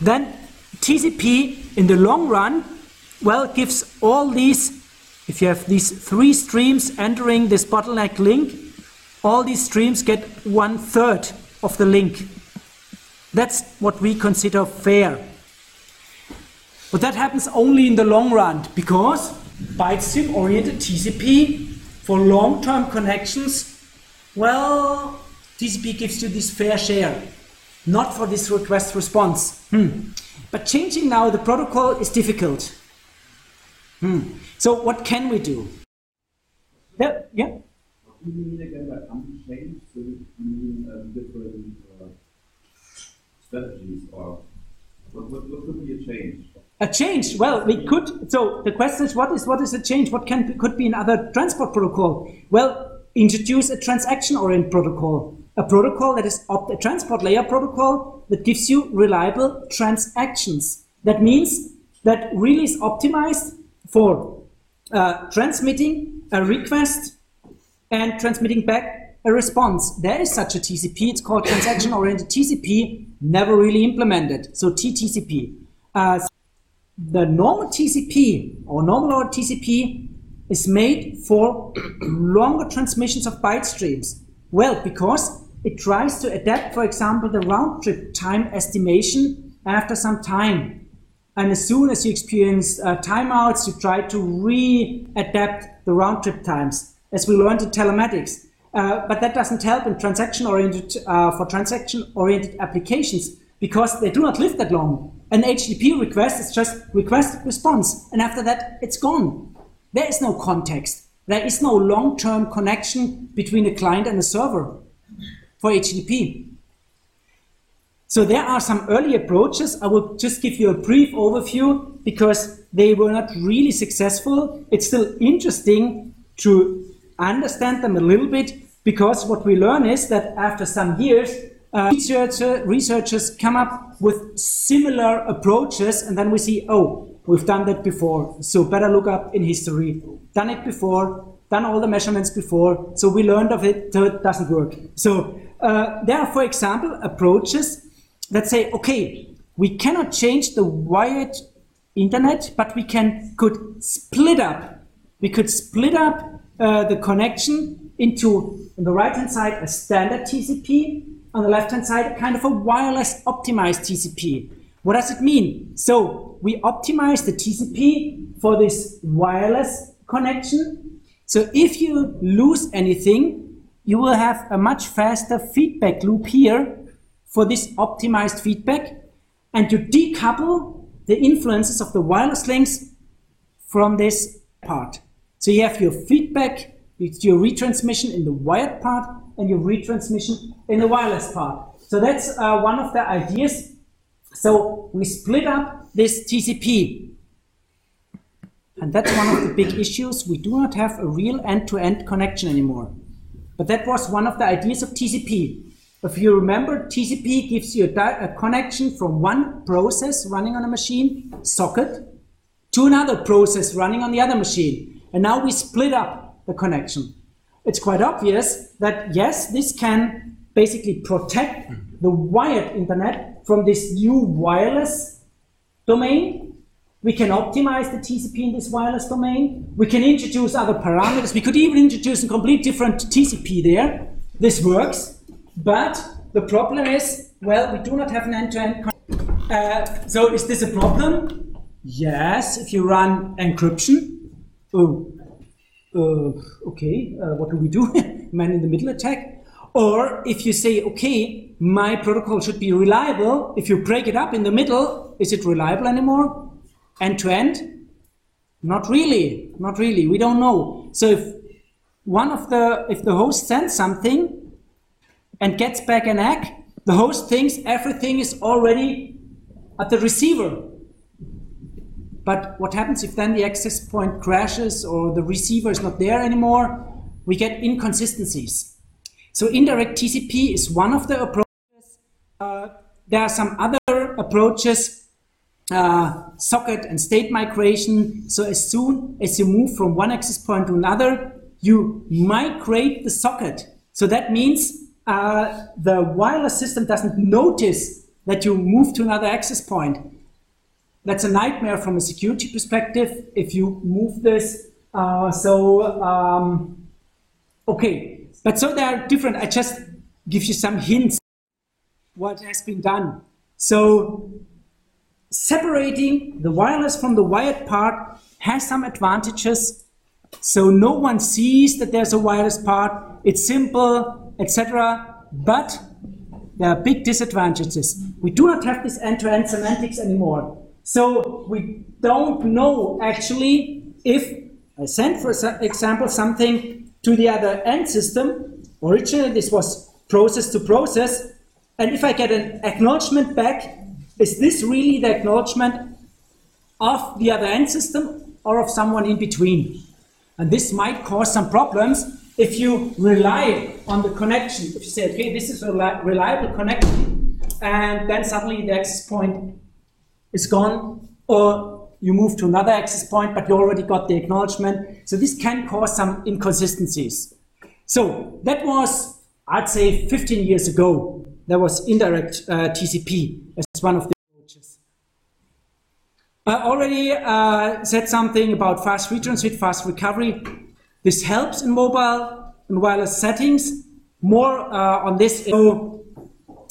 then 0.00 0.32
TCP 0.76 1.76
in 1.76 1.86
the 1.86 1.96
long 1.96 2.28
run, 2.28 2.64
well, 3.22 3.46
gives 3.52 3.96
all 4.00 4.28
these, 4.30 4.70
if 5.26 5.42
you 5.42 5.48
have 5.48 5.66
these 5.66 5.90
three 6.06 6.32
streams 6.32 6.96
entering 6.98 7.48
this 7.48 7.64
bottleneck 7.64 8.18
link, 8.18 8.54
all 9.24 9.42
these 9.42 9.64
streams 9.64 10.02
get 10.02 10.24
one 10.46 10.78
third 10.78 11.28
of 11.62 11.76
the 11.78 11.86
link. 11.86 12.22
That's 13.34 13.62
what 13.80 14.00
we 14.00 14.14
consider 14.14 14.64
fair. 14.64 15.18
But 16.90 17.00
that 17.02 17.14
happens 17.14 17.48
only 17.48 17.86
in 17.86 17.96
the 17.96 18.04
long 18.04 18.30
run 18.30 18.66
because 18.74 19.32
byte 19.76 20.00
stream 20.00 20.34
oriented 20.34 20.76
TCP 20.76 21.67
for 22.08 22.18
long 22.18 22.62
term 22.62 22.90
connections, 22.90 23.84
well, 24.34 25.20
TCP 25.58 25.98
gives 25.98 26.22
you 26.22 26.30
this 26.30 26.50
fair 26.50 26.78
share 26.78 27.20
not 27.84 28.14
for 28.14 28.26
this 28.26 28.50
request 28.50 28.94
response. 28.94 29.66
Hmm. 29.68 30.12
But 30.50 30.64
changing 30.64 31.08
now 31.08 31.28
the 31.28 31.38
protocol 31.38 31.98
is 31.98 32.08
difficult. 32.08 32.74
Hmm. 34.00 34.20
So 34.56 34.82
what 34.82 35.04
can 35.04 35.28
we 35.28 35.38
do? 35.38 35.68
Yeah. 36.98 37.22
yeah. 37.34 37.50
What 38.04 38.24
do 38.24 38.30
you 38.30 38.44
mean 38.46 38.62
again 38.62 38.88
by 38.88 38.96
unchanged? 39.12 39.84
So 39.92 40.00
you 40.00 40.26
mean 40.38 40.88
uh, 40.88 41.12
different 41.12 41.76
uh, 42.00 42.08
strategies 43.46 44.04
or 44.12 44.42
what, 45.12 45.30
what, 45.30 45.48
what 45.50 45.66
could 45.66 45.86
be 45.86 45.92
a 45.92 45.98
change? 46.06 46.46
A 46.80 46.86
change. 46.86 47.36
Well, 47.38 47.64
we 47.66 47.84
could. 47.86 48.30
So 48.30 48.62
the 48.64 48.72
question 48.72 49.06
is, 49.06 49.14
what 49.14 49.32
is 49.32 49.46
what 49.46 49.60
is 49.60 49.74
a 49.74 49.82
change? 49.82 50.12
What 50.12 50.26
can 50.26 50.56
could 50.58 50.76
be 50.76 50.86
another 50.86 51.30
transport 51.32 51.72
protocol? 51.72 52.32
Well, 52.50 53.00
introduce 53.14 53.68
a 53.70 53.80
transaction-oriented 53.80 54.70
protocol 54.70 55.38
a 55.58 55.64
protocol 55.64 56.14
that 56.14 56.24
is 56.24 56.44
a 56.48 56.76
transport 56.80 57.22
layer 57.22 57.42
protocol 57.42 58.24
that 58.28 58.44
gives 58.44 58.70
you 58.70 58.88
reliable 58.92 59.66
transactions. 59.70 60.84
That 61.02 61.20
means 61.20 61.72
that 62.04 62.30
really 62.32 62.62
is 62.62 62.80
optimized 62.80 63.58
for 63.90 64.40
uh, 64.92 65.28
transmitting 65.32 66.22
a 66.30 66.44
request 66.44 67.16
and 67.90 68.20
transmitting 68.20 68.64
back 68.64 69.18
a 69.24 69.32
response. 69.32 69.96
There 69.96 70.20
is 70.20 70.32
such 70.32 70.54
a 70.54 70.60
TCP, 70.60 71.10
it's 71.10 71.20
called 71.20 71.44
transaction 71.44 71.92
oriented 71.92 72.28
TCP, 72.28 73.08
never 73.20 73.56
really 73.56 73.82
implemented. 73.82 74.56
So 74.56 74.70
TTCP. 74.70 75.56
Uh, 75.92 76.20
the 76.98 77.24
normal 77.24 77.68
TCP 77.68 78.62
or 78.66 78.82
normal 78.82 79.24
TCP 79.28 80.08
is 80.48 80.66
made 80.66 81.18
for 81.26 81.72
longer 82.00 82.68
transmissions 82.68 83.26
of 83.26 83.34
byte 83.34 83.64
streams. 83.64 84.22
Well, 84.50 84.82
because 84.82 85.42
it 85.64 85.78
tries 85.78 86.20
to 86.20 86.32
adapt, 86.32 86.74
for 86.74 86.84
example, 86.84 87.28
the 87.28 87.40
round 87.40 87.82
trip 87.82 88.14
time 88.14 88.48
estimation 88.48 89.56
after 89.64 89.94
some 89.94 90.22
time. 90.22 90.86
And 91.36 91.52
as 91.52 91.66
soon 91.68 91.90
as 91.90 92.04
you 92.04 92.10
experience 92.10 92.80
uh, 92.80 92.96
timeouts, 92.96 93.68
you 93.68 93.74
try 93.80 94.00
to 94.02 94.20
re-adapt 94.20 95.84
the 95.84 95.92
round 95.92 96.24
trip 96.24 96.42
times, 96.42 96.96
as 97.12 97.28
we 97.28 97.36
learned 97.36 97.62
in 97.62 97.70
telematics. 97.70 98.46
Uh, 98.74 99.06
but 99.06 99.20
that 99.20 99.34
doesn't 99.34 99.62
help 99.62 99.86
in 99.86 99.98
transaction-oriented 99.98 100.96
uh, 101.06 101.36
for 101.36 101.46
transaction-oriented 101.46 102.56
applications 102.58 103.36
because 103.60 104.00
they 104.00 104.10
do 104.10 104.20
not 104.20 104.38
live 104.38 104.56
that 104.58 104.72
long. 104.72 105.20
An 105.30 105.42
HTTP 105.42 106.00
request 106.00 106.40
is 106.40 106.54
just 106.54 106.82
request 106.94 107.38
response, 107.44 108.08
and 108.12 108.22
after 108.22 108.42
that, 108.42 108.78
it's 108.82 108.96
gone. 108.96 109.56
There 109.92 110.08
is 110.08 110.20
no 110.20 110.34
context. 110.34 111.06
There 111.26 111.44
is 111.44 111.60
no 111.60 111.74
long-term 111.74 112.50
connection 112.50 113.26
between 113.34 113.66
a 113.66 113.74
client 113.74 114.06
and 114.06 114.18
a 114.18 114.22
server 114.22 114.74
for 115.58 115.70
HTTP. 115.70 116.46
So 118.06 118.24
there 118.24 118.42
are 118.42 118.60
some 118.60 118.86
early 118.88 119.14
approaches. 119.14 119.80
I 119.82 119.86
will 119.86 120.16
just 120.16 120.40
give 120.40 120.54
you 120.54 120.70
a 120.70 120.74
brief 120.74 121.12
overview 121.14 122.02
because 122.04 122.64
they 122.72 122.94
were 122.94 123.12
not 123.12 123.30
really 123.36 123.70
successful. 123.70 124.64
It's 124.70 124.86
still 124.86 125.14
interesting 125.20 126.14
to 126.38 126.86
understand 127.18 127.84
them 127.84 127.96
a 127.96 128.00
little 128.00 128.28
bit 128.28 128.54
because 128.84 129.26
what 129.26 129.44
we 129.44 129.56
learn 129.56 129.86
is 129.86 130.08
that 130.08 130.34
after 130.38 130.64
some 130.64 130.98
years, 130.98 131.30
uh, 131.72 131.90
researcher, 131.92 132.64
researchers 132.64 133.34
come 133.36 133.56
up 133.56 134.00
with 134.00 134.38
similar 134.38 135.18
approaches 135.18 136.02
and 136.02 136.16
then 136.16 136.30
we 136.30 136.38
see, 136.38 136.66
oh, 136.68 137.14
we've 137.26 137.44
done 137.44 137.66
that 137.66 137.84
before. 137.84 138.36
So 138.42 138.64
better 138.64 138.88
look 138.88 139.06
up 139.06 139.34
in 139.34 139.42
history. 139.42 140.02
Done 140.34 140.50
it 140.50 140.64
before, 140.64 141.36
done 141.50 141.64
all 141.64 141.80
the 141.80 141.88
measurements 141.88 142.30
before. 142.30 142.92
So 142.96 143.08
we 143.08 143.22
learned 143.22 143.52
of 143.52 143.64
it, 143.64 143.92
so 143.92 144.04
it 144.04 144.22
doesn't 144.22 144.50
work. 144.50 144.74
So 144.94 145.40
uh, 145.60 146.04
there 146.04 146.18
are, 146.18 146.32
for 146.32 146.42
example, 146.42 146.98
approaches 147.02 147.86
that 148.30 148.46
say, 148.46 148.70
okay, 148.72 149.28
we 149.56 149.76
cannot 149.76 150.12
change 150.12 150.54
the 150.54 150.64
wired 150.64 151.34
internet, 151.94 152.52
but 152.56 152.74
we 152.76 152.84
can 152.84 153.34
could 153.36 153.82
split 153.82 154.40
up. 154.40 154.86
We 155.20 155.28
could 155.28 155.50
split 155.50 155.94
up 155.94 156.22
uh, 156.60 156.84
the 156.84 156.96
connection 156.96 157.90
into, 157.98 158.70
on 158.78 158.84
the 158.84 158.92
right 158.92 159.14
hand 159.14 159.30
side, 159.30 159.62
a 159.62 159.66
standard 159.66 160.22
TCP, 160.22 161.17
on 161.38 161.44
the 161.44 161.48
left 161.48 161.70
hand 161.70 161.86
side, 161.86 162.18
kind 162.18 162.34
of 162.34 162.44
a 162.44 162.48
wireless 162.48 163.22
optimized 163.22 163.82
TCP. 163.86 164.50
What 164.82 164.94
does 164.94 165.12
it 165.12 165.20
mean? 165.20 165.76
So 165.76 166.36
we 166.42 166.60
optimize 166.62 167.24
the 167.24 167.32
TCP 167.32 168.40
for 168.40 168.58
this 168.58 168.98
wireless 169.04 169.92
connection. 170.08 171.00
So 171.26 171.48
if 171.54 171.80
you 171.80 172.18
lose 172.20 172.68
anything, 172.72 173.62
you 173.84 173.98
will 173.98 174.14
have 174.14 174.48
a 174.50 174.58
much 174.58 174.88
faster 174.88 175.38
feedback 175.38 176.02
loop 176.02 176.26
here 176.26 176.76
for 177.24 177.44
this 177.44 177.68
optimized 177.74 178.40
feedback 178.40 179.00
and 179.54 179.70
to 179.70 179.78
decouple 179.78 180.86
the 181.06 181.16
influences 181.16 181.80
of 181.80 181.92
the 181.92 182.00
wireless 182.00 182.48
links 182.48 182.86
from 183.64 183.96
this 183.96 184.38
part. 184.64 185.00
So 185.38 185.52
you 185.52 185.62
have 185.62 185.80
your 185.80 185.92
feedback, 185.92 186.76
your 186.98 187.38
retransmission 187.38 188.12
in 188.12 188.24
the 188.24 188.32
wired 188.32 188.82
part 188.82 189.08
and 189.38 189.48
your 189.48 189.58
retransmission 189.58 190.52
in 190.68 190.80
the 190.80 190.86
wireless 190.86 191.32
part. 191.32 191.80
So 191.80 192.00
that's 192.00 192.36
uh, 192.38 192.60
one 192.60 192.78
of 192.78 192.92
the 192.92 193.00
ideas. 193.00 193.72
So 194.34 194.90
we 194.92 195.04
split 195.04 195.46
up 195.46 195.88
this 195.94 196.30
TCP. 196.30 197.10
And 198.80 198.92
that's 198.92 199.10
one 199.16 199.36
of 199.36 199.48
the 199.48 199.54
big 199.54 199.78
issues. 199.78 200.26
We 200.28 200.38
do 200.38 200.60
not 200.60 200.74
have 200.74 200.98
a 200.98 201.06
real 201.06 201.40
end-to-end 201.44 202.06
connection 202.06 202.48
anymore. 202.48 202.92
But 203.56 203.66
that 203.68 203.86
was 203.86 204.08
one 204.08 204.26
of 204.26 204.38
the 204.38 204.44
ideas 204.44 204.82
of 204.82 204.90
TCP. 204.90 205.72
If 206.04 206.16
you 206.16 206.32
remember, 206.34 206.86
TCP 206.86 207.48
gives 207.50 207.74
you 207.74 207.92
a, 207.96 208.34
connection 208.38 208.96
from 208.96 209.20
one 209.20 209.64
process 209.64 210.26
running 210.26 210.54
on 210.54 210.64
a 210.64 210.68
machine, 210.68 211.34
socket, 211.42 212.06
to 212.70 212.86
another 212.86 213.16
process 213.24 213.74
running 213.74 214.02
on 214.02 214.12
the 214.12 214.20
other 214.20 214.36
machine. 214.36 215.02
And 215.12 215.24
now 215.24 215.44
we 215.44 215.50
split 215.50 215.92
up 215.92 216.44
the 216.46 216.54
connection. 216.54 217.14
It's 217.64 217.78
quite 217.78 218.00
obvious 218.00 218.72
that 218.80 219.14
yes, 219.14 219.52
this 219.52 219.72
can 219.72 220.36
basically 220.54 221.02
protect 221.04 221.70
the 222.00 222.10
wired 222.10 222.74
internet 222.76 223.46
from 223.46 223.64
this 223.64 223.92
new 223.94 224.18
wireless 224.18 225.24
domain. 225.86 226.56
We 227.02 227.12
can 227.12 227.30
optimize 227.30 227.90
the 227.92 227.98
TCP 227.98 228.38
in 228.38 228.52
this 228.52 228.70
wireless 228.70 229.06
domain. 229.08 229.72
We 229.76 229.86
can 229.86 230.02
introduce 230.02 230.54
other 230.54 230.74
parameters. 230.74 231.32
We 231.32 231.40
could 231.40 231.56
even 231.56 231.78
introduce 231.78 232.24
a 232.24 232.28
complete 232.28 232.62
different 232.64 232.96
TCP 232.96 233.62
there. 233.62 234.08
This 234.40 234.64
works. 234.64 235.20
But 235.56 236.04
the 236.32 236.42
problem 236.42 236.86
is, 236.86 237.30
well, 237.40 237.72
we 237.72 237.78
do 237.82 237.96
not 237.96 238.10
have 238.10 238.26
an 238.26 238.34
end-to-end. 238.34 238.90
Uh, 239.50 240.06
so 240.08 240.32
is 240.32 240.46
this 240.46 240.62
a 240.62 240.68
problem? 240.68 241.56
Yes, 241.84 242.58
if 242.58 242.72
you 242.72 242.86
run 242.88 243.36
encryption. 243.36 244.30
Oh, 244.74 245.10
uh, 245.17 245.17
okay, 245.94 247.16
uh, 247.22 247.34
what 247.34 247.50
do 247.50 247.56
we 247.56 247.68
do? 247.68 247.92
Man 248.32 248.52
in 248.52 248.62
the 248.62 248.68
middle 248.68 248.88
attack. 248.88 249.44
Or 249.74 250.22
if 250.26 250.44
you 250.44 250.52
say, 250.52 250.82
okay, 250.82 251.54
my 251.58 251.96
protocol 251.96 252.40
should 252.40 252.58
be 252.58 252.72
reliable, 252.72 253.54
if 253.56 253.68
you 253.68 253.82
break 253.82 254.06
it 254.06 254.16
up 254.16 254.34
in 254.34 254.42
the 254.42 254.50
middle, 254.50 255.16
is 255.18 255.32
it 255.32 255.44
reliable 255.44 255.86
anymore? 255.86 256.52
End 257.00 257.18
to 257.20 257.30
end? 257.30 257.86
Not 258.62 258.88
really, 258.88 259.50
not 259.58 259.78
really, 259.78 260.06
we 260.06 260.18
don't 260.18 260.40
know. 260.40 260.88
So 260.92 261.06
if 261.06 261.34
one 262.04 262.30
of 262.30 262.50
the, 262.50 262.86
if 262.88 263.02
the 263.02 263.14
host 263.14 263.46
sends 263.46 263.74
something 263.74 264.52
and 265.40 265.58
gets 265.58 265.80
back 265.80 266.06
an 266.06 266.18
ACK, 266.18 266.52
the 266.84 266.94
host 266.94 267.28
thinks 267.28 267.58
everything 267.64 268.18
is 268.18 268.40
already 268.42 269.16
at 269.78 269.90
the 269.90 269.98
receiver. 269.98 270.62
But 272.28 272.60
what 272.60 272.74
happens 272.74 273.02
if 273.02 273.16
then 273.16 273.32
the 273.32 273.42
access 273.42 273.80
point 273.80 274.20
crashes 274.20 274.84
or 274.84 275.14
the 275.14 275.22
receiver 275.22 275.70
is 275.70 275.80
not 275.80 275.98
there 275.98 276.20
anymore? 276.20 276.86
We 277.24 277.36
get 277.36 277.64
inconsistencies. 277.64 278.76
So 279.32 279.46
indirect 279.46 279.98
TCP 279.98 280.52
is 280.52 280.70
one 280.70 280.92
of 280.92 281.08
the 281.08 281.22
approaches. 281.22 281.98
Uh, 282.38 282.68
there 283.06 283.22
are 283.22 283.30
some 283.30 283.56
other 283.58 284.12
approaches, 284.18 285.06
uh, 285.70 286.24
socket 286.36 286.84
and 286.84 287.00
state 287.00 287.32
migration. 287.32 288.28
So 288.28 288.44
as 288.44 288.70
soon 288.70 289.16
as 289.22 289.38
you 289.38 289.46
move 289.46 289.74
from 289.74 289.94
one 289.94 290.12
access 290.12 290.36
point 290.36 290.66
to 290.66 290.74
another, 290.74 291.32
you 291.60 292.04
migrate 292.10 293.04
the 293.04 293.10
socket. 293.10 293.68
So 293.94 294.06
that 294.06 294.32
means 294.32 294.76
uh, 295.06 295.64
the 295.78 296.02
wireless 296.02 296.58
system 296.58 296.84
doesn't 296.84 297.16
notice 297.16 298.06
that 298.26 298.44
you 298.44 298.54
move 298.54 298.92
to 298.96 299.02
another 299.04 299.28
access 299.28 299.62
point. 299.62 300.17
That's 301.08 301.24
a 301.24 301.30
nightmare 301.30 301.78
from 301.78 301.96
a 301.96 302.02
security 302.02 302.52
perspective 302.52 303.24
if 303.34 303.54
you 303.54 303.80
move 303.82 304.22
this. 304.22 304.66
Uh, 304.92 305.30
so, 305.30 306.02
um, 306.02 306.86
okay. 307.66 308.28
But 308.44 308.58
so 308.58 308.74
they 308.74 308.82
are 308.82 309.06
different, 309.06 309.36
I 309.36 309.46
just 309.46 309.80
give 310.28 310.44
you 310.44 310.52
some 310.52 310.76
hints 310.76 311.18
what 312.12 312.40
has 312.40 312.60
been 312.60 312.82
done. 312.82 313.22
So, 313.56 314.30
separating 315.30 316.42
the 316.42 316.50
wireless 316.50 317.00
from 317.00 317.14
the 317.14 317.22
wired 317.22 317.66
part 317.66 318.20
has 318.40 318.68
some 318.68 318.84
advantages. 318.84 319.86
So, 320.42 320.68
no 320.68 320.92
one 320.92 321.20
sees 321.20 321.78
that 321.78 321.90
there's 321.90 322.12
a 322.12 322.18
wireless 322.18 322.58
part. 322.58 322.92
It's 323.24 323.46
simple 323.46 324.34
etc. 324.38 325.24
But 325.32 325.80
there 326.58 326.68
are 326.68 326.76
big 326.76 327.04
disadvantages. 327.04 327.98
We 328.20 328.30
do 328.30 328.46
not 328.46 328.62
have 328.64 328.82
this 328.84 328.98
end-to-end 329.00 329.44
-end 329.44 329.48
semantics 329.48 329.98
anymore. 329.98 330.67
So 330.88 331.44
we 331.46 331.84
don't 332.00 332.46
know 332.46 332.98
actually 333.02 333.82
if 334.04 334.22
I 334.80 334.86
send, 334.86 335.20
for 335.20 335.32
example, 335.60 336.08
something 336.08 336.90
to 337.02 337.14
the 337.14 337.28
other 337.28 337.60
end 337.66 337.90
system. 337.90 338.62
Originally, 338.82 339.32
this 339.32 339.52
was 339.52 339.90
process 340.08 340.50
to 340.52 340.60
process. 340.60 341.30
And 341.78 341.92
if 341.92 342.04
I 342.04 342.14
get 342.14 342.32
an 342.32 342.64
acknowledgement 342.64 343.36
back, 343.36 343.70
is 344.18 344.40
this 344.40 344.62
really 344.62 344.98
the 344.98 345.14
acknowledgement 345.14 345.94
of 346.80 347.18
the 347.18 347.32
other 347.32 347.44
end 347.44 347.68
system 347.68 348.36
or 348.42 348.58
of 348.58 348.70
someone 348.70 349.04
in 349.04 349.18
between? 349.18 349.82
And 350.38 350.50
this 350.50 350.72
might 350.72 351.04
cause 351.04 351.30
some 351.30 351.50
problems 351.50 352.02
if 352.38 352.58
you 352.58 352.94
rely 352.96 353.74
on 353.86 354.00
the 354.00 354.10
connection, 354.14 354.68
if 354.68 354.84
you 354.84 354.90
say, 354.90 355.12
okay, 355.12 355.34
this 355.34 355.50
is 355.50 355.62
a 355.62 355.70
reliable 355.70 356.54
connection, 356.54 357.38
and 357.60 358.08
then 358.08 358.24
suddenly 358.24 358.64
the 358.64 358.72
access 358.72 359.06
point 359.06 359.60
is 360.32 360.46
gone, 360.46 361.08
or 361.26 361.78
you 362.00 362.12
move 362.12 362.36
to 362.38 362.46
another 362.46 362.72
access 362.72 363.08
point, 363.08 363.34
but 363.34 363.48
you 363.48 363.54
already 363.54 363.82
got 363.82 364.08
the 364.08 364.16
acknowledgement. 364.16 365.08
So 365.08 365.16
this 365.16 365.34
can 365.34 365.66
cause 365.68 365.96
some 365.96 366.22
inconsistencies. 366.26 367.34
So 367.86 368.40
that 368.44 368.64
was, 368.64 369.20
I'd 369.46 369.68
say, 369.68 370.06
15 370.08 370.46
years 370.46 370.68
ago. 370.68 371.24
There 371.46 371.58
was 371.58 371.88
indirect 371.88 372.42
uh, 372.48 372.68
TCP 372.68 373.40
as 373.56 373.82
one 373.82 373.96
of 373.96 374.06
the 374.06 374.14
approaches. 374.30 374.78
I 376.46 376.56
already 376.56 377.12
uh, 377.12 377.82
said 377.84 378.08
something 378.08 378.52
about 378.52 378.84
fast 378.84 379.08
retransmit, 379.08 379.56
fast 379.58 379.86
recovery. 379.86 380.42
This 381.04 381.22
helps 381.22 381.62
in 381.62 381.70
mobile 381.70 382.54
and 382.68 382.82
wireless 382.82 383.16
settings. 383.16 383.84
More 384.20 384.58
uh, 384.58 385.06
on 385.06 385.16
this. 385.16 385.46
So, 385.46 386.04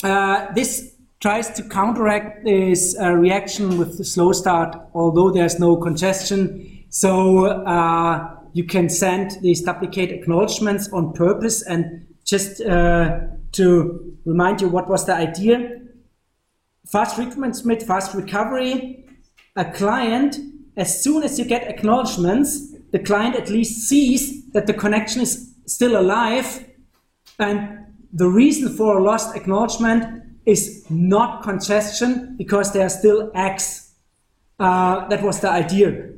uh, 0.04 0.54
this 0.54 0.97
tries 1.19 1.49
to 1.49 1.63
counteract 1.63 2.45
this 2.45 2.95
uh, 2.99 3.12
reaction 3.12 3.77
with 3.77 3.97
the 3.97 4.06
slow 4.06 4.32
start, 4.32 4.75
although 4.93 5.32
there's 5.32 5.60
no 5.60 5.75
congestion. 5.75 6.86
So 6.89 7.45
uh, 7.45 8.36
you 8.53 8.63
can 8.63 8.89
send 8.89 9.32
these 9.41 9.62
duplicate 9.62 10.12
acknowledgements 10.12 10.91
on 10.93 11.13
purpose. 11.13 11.63
And 11.63 12.08
just 12.23 12.62
uh, 12.62 13.19
to 13.53 14.15
remind 14.25 14.62
you, 14.62 14.69
what 14.69 14.89
was 14.89 15.06
the 15.06 15.15
idea? 15.15 15.80
Fast 16.88 17.17
retransmit, 17.17 17.84
fast 17.84 18.13
recovery. 18.13 19.06
A 19.56 19.65
client, 19.65 20.38
as 20.75 21.03
soon 21.03 21.23
as 21.23 21.39
you 21.39 21.45
get 21.45 21.67
acknowledgements, 21.67 22.73
the 22.91 22.99
client 22.99 23.36
at 23.36 23.49
least 23.49 23.89
sees 23.89 24.49
that 24.51 24.67
the 24.67 24.73
connection 24.73 25.21
is 25.21 25.53
still 25.65 25.99
alive 25.99 26.65
and 27.39 27.86
the 28.13 28.27
reason 28.27 28.75
for 28.75 28.97
a 28.97 29.03
lost 29.03 29.36
acknowledgement 29.36 30.23
is 30.48 30.90
not 30.90 31.44
congestion 31.44 32.36
because 32.38 32.72
there 32.72 32.86
are 32.86 32.90
still 32.90 33.30
ACKs. 33.32 33.92
Uh, 34.60 35.08
that 35.10 35.22
was 35.22 35.42
the 35.42 35.50
idea 35.52 36.10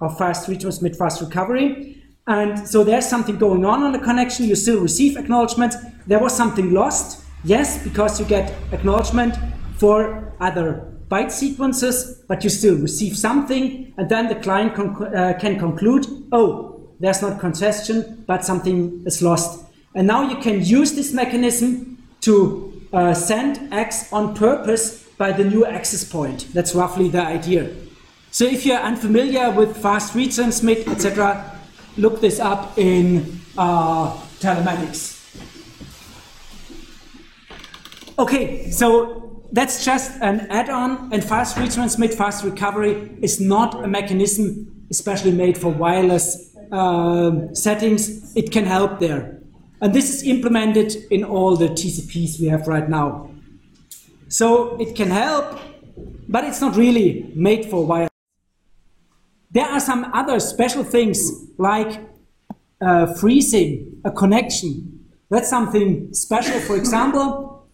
of 0.00 0.16
fast 0.16 0.48
retransmit, 0.48 0.96
fast 0.96 1.20
recovery. 1.20 2.02
And 2.26 2.66
so 2.66 2.84
there's 2.84 3.06
something 3.06 3.36
going 3.36 3.64
on 3.64 3.82
on 3.82 3.92
the 3.92 3.98
connection. 3.98 4.46
You 4.46 4.54
still 4.54 4.80
receive 4.80 5.16
acknowledgement. 5.16 5.74
There 6.06 6.20
was 6.20 6.34
something 6.34 6.72
lost. 6.72 7.24
Yes, 7.42 7.82
because 7.82 8.20
you 8.20 8.26
get 8.26 8.54
acknowledgement 8.72 9.34
for 9.78 10.32
other 10.40 10.86
byte 11.08 11.32
sequences, 11.32 12.22
but 12.28 12.44
you 12.44 12.50
still 12.50 12.76
receive 12.76 13.18
something, 13.18 13.92
and 13.96 14.08
then 14.08 14.28
the 14.28 14.36
client 14.36 14.78
uh, 14.78 15.34
can 15.40 15.58
conclude, 15.58 16.06
oh, 16.30 16.88
there's 17.00 17.20
not 17.20 17.40
congestion, 17.40 18.22
but 18.28 18.44
something 18.44 19.02
is 19.06 19.20
lost. 19.20 19.64
And 19.94 20.06
now 20.06 20.22
you 20.22 20.36
can 20.36 20.62
use 20.64 20.92
this 20.92 21.12
mechanism 21.12 21.98
to 22.20 22.69
uh, 22.92 23.14
send 23.14 23.70
ACKs 23.72 24.12
on 24.12 24.34
purpose 24.34 25.04
by 25.18 25.32
the 25.32 25.44
new 25.44 25.64
access 25.64 26.04
point. 26.04 26.52
That's 26.52 26.74
roughly 26.74 27.08
the 27.08 27.22
idea. 27.22 27.70
So 28.30 28.44
if 28.44 28.64
you're 28.64 28.78
unfamiliar 28.78 29.50
with 29.50 29.76
fast 29.76 30.14
retransmit, 30.14 30.86
etc., 30.88 31.58
look 31.96 32.20
this 32.20 32.38
up 32.40 32.78
in 32.78 33.40
uh, 33.58 34.16
telematics. 34.40 35.18
Okay, 38.18 38.70
so 38.70 39.42
that's 39.52 39.84
just 39.84 40.12
an 40.20 40.46
add-on, 40.50 41.12
and 41.12 41.24
fast 41.24 41.56
retransmit, 41.56 42.14
fast 42.14 42.44
recovery 42.44 43.10
is 43.20 43.40
not 43.40 43.82
a 43.84 43.88
mechanism 43.88 44.70
especially 44.90 45.30
made 45.32 45.56
for 45.56 45.70
wireless 45.70 46.54
um, 46.72 47.54
settings. 47.54 48.36
It 48.36 48.50
can 48.50 48.64
help 48.64 48.98
there. 48.98 49.39
And 49.80 49.94
this 49.94 50.10
is 50.12 50.22
implemented 50.24 50.94
in 51.10 51.24
all 51.24 51.56
the 51.56 51.68
TCPs 51.68 52.38
we 52.38 52.48
have 52.48 52.68
right 52.68 52.88
now. 52.88 53.30
So 54.28 54.78
it 54.80 54.94
can 54.94 55.08
help, 55.08 55.58
but 56.28 56.44
it's 56.44 56.60
not 56.60 56.76
really 56.76 57.32
made 57.34 57.66
for 57.66 57.86
wireless. 57.86 58.10
There 59.50 59.64
are 59.64 59.80
some 59.80 60.04
other 60.12 60.38
special 60.38 60.84
things 60.84 61.32
like 61.58 62.00
uh, 62.80 63.06
freezing 63.14 64.00
a 64.04 64.10
connection. 64.10 65.08
That's 65.30 65.48
something 65.48 66.12
special. 66.12 66.60
For 66.60 66.76
example, 66.76 67.68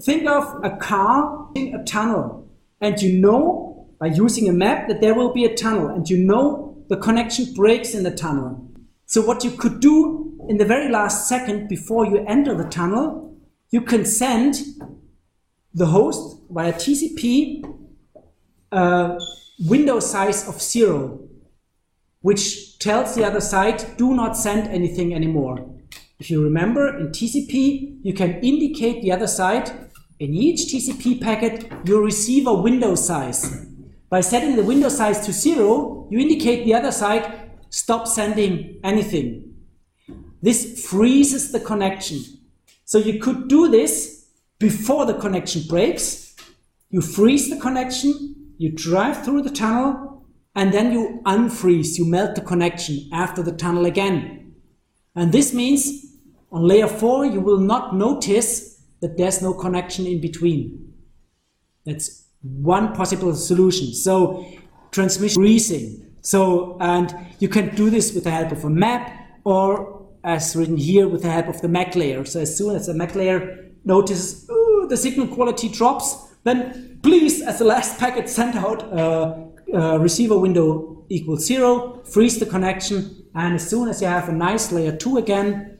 think 0.00 0.26
of 0.26 0.64
a 0.64 0.76
car 0.76 1.48
in 1.54 1.74
a 1.74 1.84
tunnel, 1.84 2.48
and 2.80 3.00
you 3.00 3.20
know 3.20 3.86
by 4.00 4.06
using 4.06 4.48
a 4.48 4.52
map 4.52 4.88
that 4.88 5.00
there 5.00 5.14
will 5.14 5.32
be 5.32 5.44
a 5.44 5.54
tunnel, 5.54 5.88
and 5.88 6.08
you 6.10 6.16
know 6.16 6.76
the 6.88 6.96
connection 6.96 7.52
breaks 7.54 7.94
in 7.94 8.02
the 8.02 8.10
tunnel. 8.10 8.68
So 9.06 9.20
what 9.20 9.44
you 9.44 9.52
could 9.52 9.78
do 9.78 10.31
in 10.48 10.58
the 10.58 10.64
very 10.64 10.88
last 10.88 11.28
second 11.28 11.68
before 11.68 12.06
you 12.06 12.24
enter 12.26 12.54
the 12.54 12.68
tunnel, 12.68 13.36
you 13.70 13.80
can 13.80 14.04
send 14.04 14.56
the 15.74 15.86
host 15.86 16.38
via 16.50 16.72
TCP 16.72 17.64
a 18.72 18.76
uh, 18.76 19.18
window 19.66 20.00
size 20.00 20.48
of 20.48 20.60
zero, 20.60 21.20
which 22.22 22.78
tells 22.78 23.14
the 23.14 23.24
other 23.24 23.40
side, 23.40 23.96
do 23.98 24.14
not 24.14 24.36
send 24.36 24.66
anything 24.68 25.14
anymore. 25.14 25.68
If 26.18 26.30
you 26.30 26.42
remember, 26.42 26.96
in 26.98 27.08
TCP, 27.08 27.98
you 28.02 28.14
can 28.14 28.40
indicate 28.40 29.02
the 29.02 29.12
other 29.12 29.26
side 29.26 29.70
in 30.22 30.34
each 30.34 30.72
TCP 30.72 31.20
packet, 31.20 31.68
you 31.84 32.00
receive 32.00 32.46
a 32.46 32.54
window 32.54 32.94
size. 32.94 33.66
By 34.08 34.20
setting 34.20 34.54
the 34.54 34.62
window 34.62 34.88
size 34.88 35.26
to 35.26 35.32
zero, 35.32 36.06
you 36.12 36.20
indicate 36.20 36.64
the 36.64 36.74
other 36.74 36.92
side, 36.92 37.50
stop 37.70 38.06
sending 38.06 38.78
anything. 38.84 39.51
This 40.42 40.84
freezes 40.86 41.52
the 41.52 41.60
connection. 41.60 42.22
So 42.84 42.98
you 42.98 43.20
could 43.20 43.48
do 43.48 43.68
this 43.68 44.26
before 44.58 45.06
the 45.06 45.14
connection 45.14 45.62
breaks. 45.68 46.34
You 46.90 47.00
freeze 47.00 47.48
the 47.48 47.58
connection, 47.58 48.52
you 48.58 48.70
drive 48.72 49.24
through 49.24 49.42
the 49.42 49.50
tunnel, 49.50 50.26
and 50.54 50.74
then 50.74 50.92
you 50.92 51.22
unfreeze, 51.24 51.96
you 51.96 52.04
melt 52.04 52.34
the 52.34 52.42
connection 52.42 53.08
after 53.12 53.42
the 53.42 53.52
tunnel 53.52 53.86
again. 53.86 54.54
And 55.14 55.32
this 55.32 55.54
means 55.54 56.04
on 56.50 56.62
layer 56.64 56.88
4 56.88 57.26
you 57.26 57.40
will 57.40 57.58
not 57.58 57.94
notice 57.94 58.82
that 59.00 59.16
there's 59.16 59.40
no 59.40 59.54
connection 59.54 60.06
in 60.06 60.20
between. 60.20 60.92
That's 61.86 62.26
one 62.42 62.94
possible 62.94 63.34
solution. 63.34 63.94
So 63.94 64.46
transmission 64.90 65.40
freezing. 65.40 66.14
So, 66.20 66.76
and 66.80 67.14
you 67.40 67.48
can 67.48 67.74
do 67.74 67.90
this 67.90 68.14
with 68.14 68.24
the 68.24 68.30
help 68.30 68.52
of 68.52 68.64
a 68.64 68.70
map 68.70 69.40
or 69.44 70.01
as 70.24 70.54
written 70.56 70.76
here 70.76 71.08
with 71.08 71.22
the 71.22 71.30
help 71.30 71.48
of 71.48 71.60
the 71.60 71.68
MAC 71.68 71.96
layer. 71.96 72.24
So 72.24 72.40
as 72.40 72.56
soon 72.56 72.76
as 72.76 72.86
the 72.86 72.94
MAC 72.94 73.14
layer 73.14 73.70
notices 73.84 74.48
"Ooh, 74.50 74.86
the 74.88 74.96
signal 74.96 75.26
quality 75.26 75.68
drops, 75.68 76.16
then 76.44 76.98
please, 77.02 77.42
as 77.42 77.58
the 77.58 77.64
last 77.64 77.98
packet 77.98 78.28
sent 78.28 78.56
out, 78.56 78.82
uh, 78.92 79.34
uh, 79.74 79.98
receiver 79.98 80.38
window 80.38 81.04
equals 81.08 81.46
zero, 81.46 82.00
freeze 82.04 82.38
the 82.38 82.46
connection, 82.46 83.24
and 83.34 83.54
as 83.54 83.68
soon 83.68 83.88
as 83.88 84.00
you 84.00 84.08
have 84.08 84.28
a 84.28 84.32
nice 84.32 84.72
layer 84.72 84.96
two 84.96 85.16
again, 85.18 85.78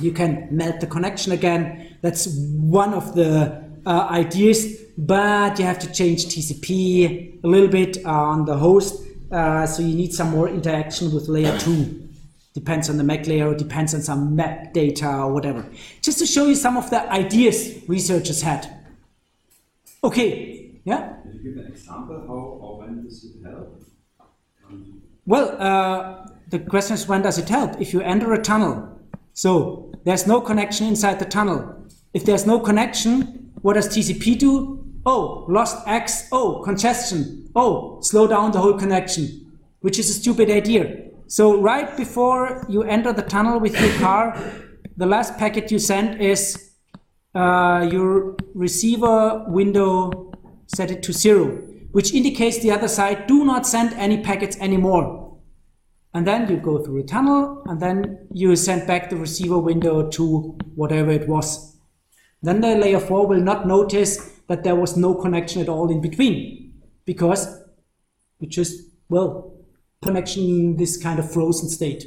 you 0.00 0.12
can 0.12 0.48
melt 0.50 0.80
the 0.80 0.86
connection 0.86 1.32
again. 1.32 1.96
That's 2.02 2.26
one 2.26 2.94
of 2.94 3.14
the 3.14 3.62
uh, 3.86 4.06
ideas, 4.10 4.80
but 4.96 5.58
you 5.58 5.64
have 5.64 5.78
to 5.80 5.92
change 5.92 6.26
TCP 6.26 7.44
a 7.44 7.46
little 7.46 7.68
bit 7.68 8.04
on 8.04 8.44
the 8.44 8.56
host, 8.56 9.04
uh, 9.30 9.66
so 9.66 9.82
you 9.82 9.94
need 9.94 10.12
some 10.12 10.30
more 10.30 10.48
interaction 10.48 11.12
with 11.12 11.28
layer 11.28 11.56
two. 11.58 12.08
Depends 12.54 12.88
on 12.88 12.96
the 12.98 13.04
MAC 13.04 13.26
layer, 13.26 13.52
depends 13.52 13.94
on 13.94 14.00
some 14.02 14.36
map 14.36 14.72
data 14.72 15.08
or 15.08 15.32
whatever. 15.32 15.66
Just 16.00 16.20
to 16.20 16.26
show 16.26 16.46
you 16.46 16.54
some 16.54 16.76
of 16.76 16.88
the 16.88 17.10
ideas 17.12 17.82
researchers 17.88 18.42
had. 18.42 18.70
Okay, 20.04 20.80
yeah? 20.84 21.14
Can 21.22 21.32
you 21.32 21.42
give 21.54 21.64
an 21.64 21.72
example 21.72 22.22
how 22.28 22.34
or 22.34 22.78
when 22.78 23.02
this 23.04 23.26
would 23.34 23.44
help? 23.50 23.82
Um, 24.68 25.02
Well, 25.26 25.60
uh, 25.60 26.28
the 26.50 26.60
question 26.60 26.94
is 26.94 27.08
when 27.08 27.22
does 27.22 27.38
it 27.38 27.48
help? 27.48 27.80
If 27.80 27.92
you 27.92 28.00
enter 28.02 28.32
a 28.32 28.40
tunnel, 28.40 29.00
so 29.32 29.92
there's 30.04 30.26
no 30.28 30.40
connection 30.40 30.86
inside 30.86 31.18
the 31.18 31.24
tunnel. 31.24 31.74
If 32.12 32.24
there's 32.24 32.46
no 32.46 32.60
connection, 32.60 33.50
what 33.62 33.74
does 33.74 33.88
TCP 33.88 34.38
do? 34.38 34.84
Oh, 35.04 35.44
lost 35.48 35.84
ACKs. 35.86 36.28
Oh, 36.30 36.62
congestion. 36.62 37.50
Oh, 37.56 38.00
slow 38.00 38.28
down 38.28 38.52
the 38.52 38.60
whole 38.60 38.78
connection, 38.78 39.58
which 39.80 39.98
is 39.98 40.08
a 40.08 40.12
stupid 40.12 40.50
idea. 40.50 41.10
So 41.26 41.60
right 41.60 41.96
before 41.96 42.66
you 42.68 42.82
enter 42.82 43.12
the 43.12 43.22
tunnel 43.22 43.58
with 43.58 43.78
your 43.80 43.92
car, 43.98 44.38
the 44.96 45.06
last 45.06 45.36
packet 45.38 45.70
you 45.70 45.78
send 45.78 46.20
is 46.20 46.72
uh, 47.34 47.88
your 47.90 48.36
receiver 48.54 49.44
window 49.48 50.32
set 50.66 50.90
it 50.90 51.02
to 51.04 51.12
zero, 51.12 51.46
which 51.92 52.12
indicates 52.12 52.60
the 52.60 52.70
other 52.70 52.88
side 52.88 53.26
do 53.26 53.44
not 53.44 53.66
send 53.66 53.92
any 53.94 54.22
packets 54.22 54.56
anymore. 54.58 55.38
And 56.12 56.26
then 56.26 56.48
you 56.48 56.58
go 56.58 56.78
through 56.78 57.00
a 57.00 57.06
tunnel, 57.06 57.64
and 57.66 57.80
then 57.80 58.28
you 58.32 58.54
send 58.54 58.86
back 58.86 59.10
the 59.10 59.16
receiver 59.16 59.58
window 59.58 60.08
to 60.10 60.56
whatever 60.76 61.10
it 61.10 61.26
was. 61.26 61.76
Then 62.40 62.60
the 62.60 62.76
layer 62.76 63.00
4 63.00 63.26
will 63.26 63.40
not 63.40 63.66
notice 63.66 64.30
that 64.46 64.62
there 64.62 64.76
was 64.76 64.96
no 64.96 65.14
connection 65.14 65.60
at 65.60 65.68
all 65.68 65.90
in 65.90 66.00
between, 66.00 66.74
because 67.04 67.48
you 68.38 68.48
just, 68.48 68.80
well, 69.08 69.53
connection 70.04 70.42
in 70.44 70.76
this 70.76 70.96
kind 70.96 71.18
of 71.18 71.26
frozen 71.32 71.68
state. 71.68 72.02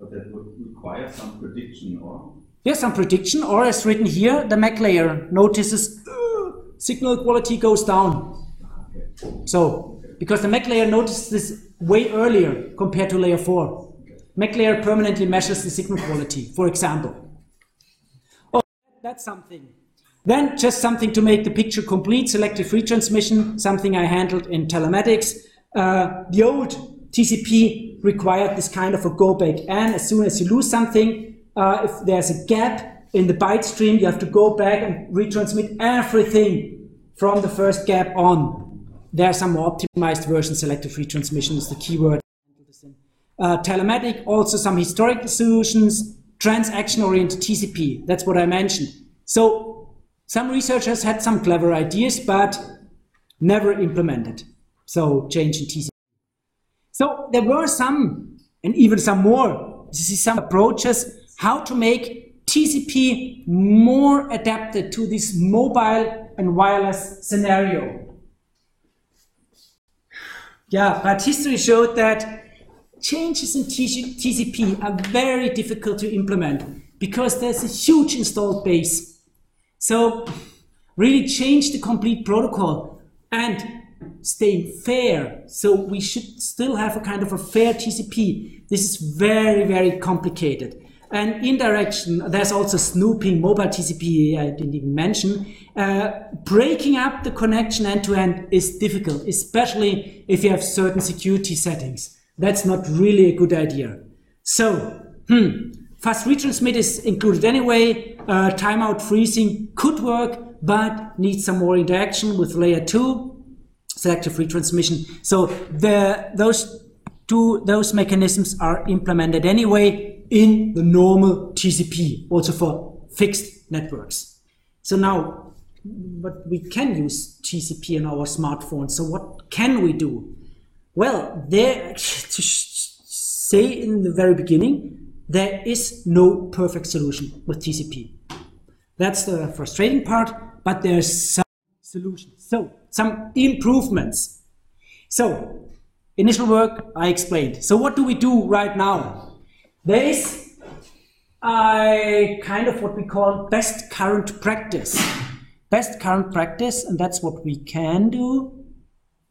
But 0.00 0.10
that 0.12 0.32
would 0.32 0.46
require 0.70 1.12
some 1.12 1.38
prediction 1.40 2.00
or 2.02 2.34
Here's 2.64 2.80
some 2.80 2.92
prediction, 2.92 3.42
or 3.44 3.64
as 3.64 3.86
written 3.86 4.04
here, 4.04 4.44
the 4.44 4.56
MAC 4.56 4.80
layer 4.80 5.28
notices 5.30 6.06
"Uh, 6.06 6.50
signal 6.76 7.16
quality 7.22 7.56
goes 7.56 7.84
down. 7.84 8.12
okay. 8.90 9.46
So, 9.46 10.02
because 10.18 10.42
the 10.42 10.48
MAC 10.48 10.66
layer 10.68 10.86
notices 10.86 11.30
this 11.30 11.46
way 11.80 12.10
earlier 12.12 12.74
compared 12.76 13.10
to 13.10 13.18
layer 13.18 13.38
4. 13.38 13.94
MAC 14.36 14.56
layer 14.56 14.82
permanently 14.82 15.26
measures 15.26 15.62
the 15.62 15.70
signal 15.70 15.98
quality, 16.06 16.52
for 16.56 16.66
example. 16.66 17.14
Oh, 18.52 18.60
that's 19.02 19.24
something. 19.24 19.68
Then 20.24 20.58
just 20.58 20.80
something 20.80 21.12
to 21.12 21.22
make 21.22 21.44
the 21.44 21.50
picture 21.50 21.82
complete, 21.82 22.28
selective 22.28 22.66
retransmission, 22.66 23.58
something 23.58 23.96
I 23.96 24.04
handled 24.04 24.46
in 24.48 24.66
telematics. 24.66 25.36
Uh, 25.74 26.24
the 26.32 26.42
old 26.42 26.97
TCP 27.10 28.02
required 28.04 28.56
this 28.56 28.68
kind 28.68 28.94
of 28.94 29.04
a 29.04 29.10
go 29.10 29.34
back 29.34 29.56
and 29.68 29.94
as 29.94 30.08
soon 30.08 30.24
as 30.24 30.40
you 30.40 30.48
lose 30.48 30.68
something, 30.68 31.36
uh, 31.56 31.80
if 31.84 32.06
there's 32.06 32.30
a 32.30 32.46
gap 32.46 33.06
in 33.12 33.26
the 33.26 33.34
byte 33.34 33.64
stream, 33.64 33.98
you 33.98 34.06
have 34.06 34.18
to 34.18 34.26
go 34.26 34.54
back 34.54 34.82
and 34.82 35.14
retransmit 35.14 35.76
everything 35.80 36.88
from 37.16 37.42
the 37.42 37.48
first 37.48 37.86
gap 37.86 38.14
on. 38.16 38.86
There 39.12 39.28
are 39.28 39.32
some 39.32 39.52
more 39.52 39.76
optimized 39.76 40.26
versions, 40.26 40.60
selective 40.60 40.92
retransmission 40.92 41.56
is 41.56 41.68
the 41.68 41.74
keyword. 41.76 42.20
Uh, 43.40 43.56
telematic, 43.62 44.22
also 44.26 44.56
some 44.56 44.76
historical 44.76 45.28
solutions, 45.28 46.16
transaction-oriented 46.40 47.40
TCP. 47.40 48.04
That's 48.06 48.26
what 48.26 48.36
I 48.36 48.46
mentioned. 48.46 48.88
So 49.24 49.94
some 50.26 50.50
researchers 50.50 51.02
had 51.02 51.22
some 51.22 51.42
clever 51.42 51.72
ideas, 51.72 52.20
but 52.20 52.60
never 53.40 53.72
implemented. 53.72 54.42
So 54.86 55.28
change 55.28 55.58
in 55.58 55.66
TCP. 55.66 55.88
So 56.98 57.28
there 57.30 57.42
were 57.42 57.68
some, 57.68 58.38
and 58.64 58.74
even 58.74 58.98
some 58.98 59.18
more, 59.18 59.86
this 59.92 60.10
is 60.10 60.20
some 60.20 60.36
approaches 60.36 61.32
how 61.36 61.60
to 61.60 61.72
make 61.72 62.44
TCP 62.46 63.46
more 63.46 64.28
adapted 64.32 64.90
to 64.90 65.06
this 65.06 65.32
mobile 65.36 66.34
and 66.36 66.56
wireless 66.56 67.24
scenario. 67.24 68.16
Yeah, 70.70 70.98
but 71.00 71.22
history 71.22 71.56
showed 71.56 71.94
that 71.94 72.44
changes 73.00 73.54
in 73.54 73.62
TCP 73.62 74.82
are 74.82 75.00
very 75.10 75.50
difficult 75.50 76.00
to 76.00 76.12
implement 76.12 76.98
because 76.98 77.38
there's 77.38 77.62
a 77.62 77.68
huge 77.68 78.16
installed 78.16 78.64
base. 78.64 79.20
So 79.78 80.26
really 80.96 81.28
change 81.28 81.70
the 81.70 81.78
complete 81.78 82.26
protocol 82.26 83.00
and 83.30 83.77
stay 84.22 84.72
fair. 84.84 85.42
So 85.46 85.74
we 85.74 86.00
should 86.00 86.40
still 86.40 86.76
have 86.76 86.96
a 86.96 87.00
kind 87.00 87.22
of 87.22 87.32
a 87.32 87.38
fair 87.38 87.74
TCP. 87.74 88.68
This 88.68 88.82
is 88.82 88.96
very, 89.16 89.64
very 89.64 89.98
complicated. 89.98 90.84
And 91.10 91.44
indirection, 91.44 92.18
there's 92.30 92.52
also 92.52 92.76
snooping, 92.76 93.40
mobile 93.40 93.64
TCP, 93.64 94.38
I 94.38 94.50
didn't 94.50 94.74
even 94.74 94.94
mention. 94.94 95.46
Uh, 95.74 96.10
breaking 96.44 96.96
up 96.96 97.24
the 97.24 97.30
connection 97.30 97.86
end 97.86 98.04
to 98.04 98.14
end 98.14 98.46
is 98.50 98.76
difficult, 98.76 99.26
especially 99.26 100.24
if 100.28 100.44
you 100.44 100.50
have 100.50 100.62
certain 100.62 101.00
security 101.00 101.54
settings. 101.54 102.18
That's 102.36 102.66
not 102.66 102.86
really 102.88 103.32
a 103.32 103.36
good 103.36 103.54
idea. 103.54 104.00
So, 104.42 105.02
hmm, 105.28 105.70
fast 106.02 106.26
retransmit 106.26 106.74
is 106.74 106.98
included 107.04 107.44
anyway. 107.44 108.16
Uh, 108.28 108.50
timeout 108.50 109.00
freezing 109.00 109.72
could 109.76 110.00
work, 110.00 110.38
but 110.62 111.18
needs 111.18 111.44
some 111.46 111.58
more 111.58 111.76
interaction 111.76 112.36
with 112.36 112.54
layer 112.54 112.84
two, 112.84 113.27
selective 113.98 114.34
retransmission. 114.34 115.24
So 115.24 115.46
the 115.46 116.30
those 116.34 116.84
two 117.26 117.62
those 117.66 117.92
mechanisms 117.92 118.56
are 118.60 118.84
implemented 118.88 119.44
anyway 119.44 120.24
in 120.30 120.74
the 120.74 120.82
normal 120.82 121.52
TCP, 121.54 122.26
also 122.30 122.52
for 122.52 123.06
fixed 123.16 123.70
networks. 123.70 124.40
So 124.82 124.96
now, 124.96 125.54
but 125.84 126.48
we 126.48 126.60
can 126.60 126.96
use 126.96 127.40
TCP 127.42 127.96
in 127.96 128.06
our 128.06 128.26
smartphones. 128.26 128.92
So 128.92 129.04
what 129.04 129.50
can 129.50 129.82
we 129.82 129.92
do? 129.92 130.36
Well, 130.94 131.44
there 131.48 131.94
to 131.94 132.42
say 132.42 133.64
in 133.82 134.02
the 134.02 134.12
very 134.12 134.34
beginning, 134.34 134.98
there 135.28 135.62
is 135.66 136.06
no 136.06 136.48
perfect 136.52 136.86
solution 136.86 137.42
with 137.46 137.60
TCP. 137.60 138.14
That's 138.96 139.24
the 139.24 139.48
frustrating 139.48 140.04
part, 140.04 140.32
but 140.64 140.82
there's 140.82 141.30
some 141.30 141.44
solutions. 141.82 142.46
So, 142.48 142.72
some 142.90 143.32
improvements. 143.34 144.42
So, 145.08 145.70
initial 146.16 146.46
work 146.46 146.86
I 146.96 147.08
explained. 147.08 147.64
So, 147.64 147.76
what 147.76 147.96
do 147.96 148.04
we 148.04 148.14
do 148.14 148.44
right 148.44 148.76
now? 148.76 149.36
There 149.84 150.02
is 150.02 150.58
a 151.42 152.40
kind 152.42 152.68
of 152.68 152.82
what 152.82 152.96
we 152.96 153.04
call 153.04 153.48
best 153.48 153.90
current 153.90 154.40
practice. 154.40 155.00
Best 155.70 156.00
current 156.00 156.32
practice, 156.32 156.84
and 156.84 156.98
that's 156.98 157.22
what 157.22 157.44
we 157.44 157.56
can 157.56 158.10
do. 158.10 158.64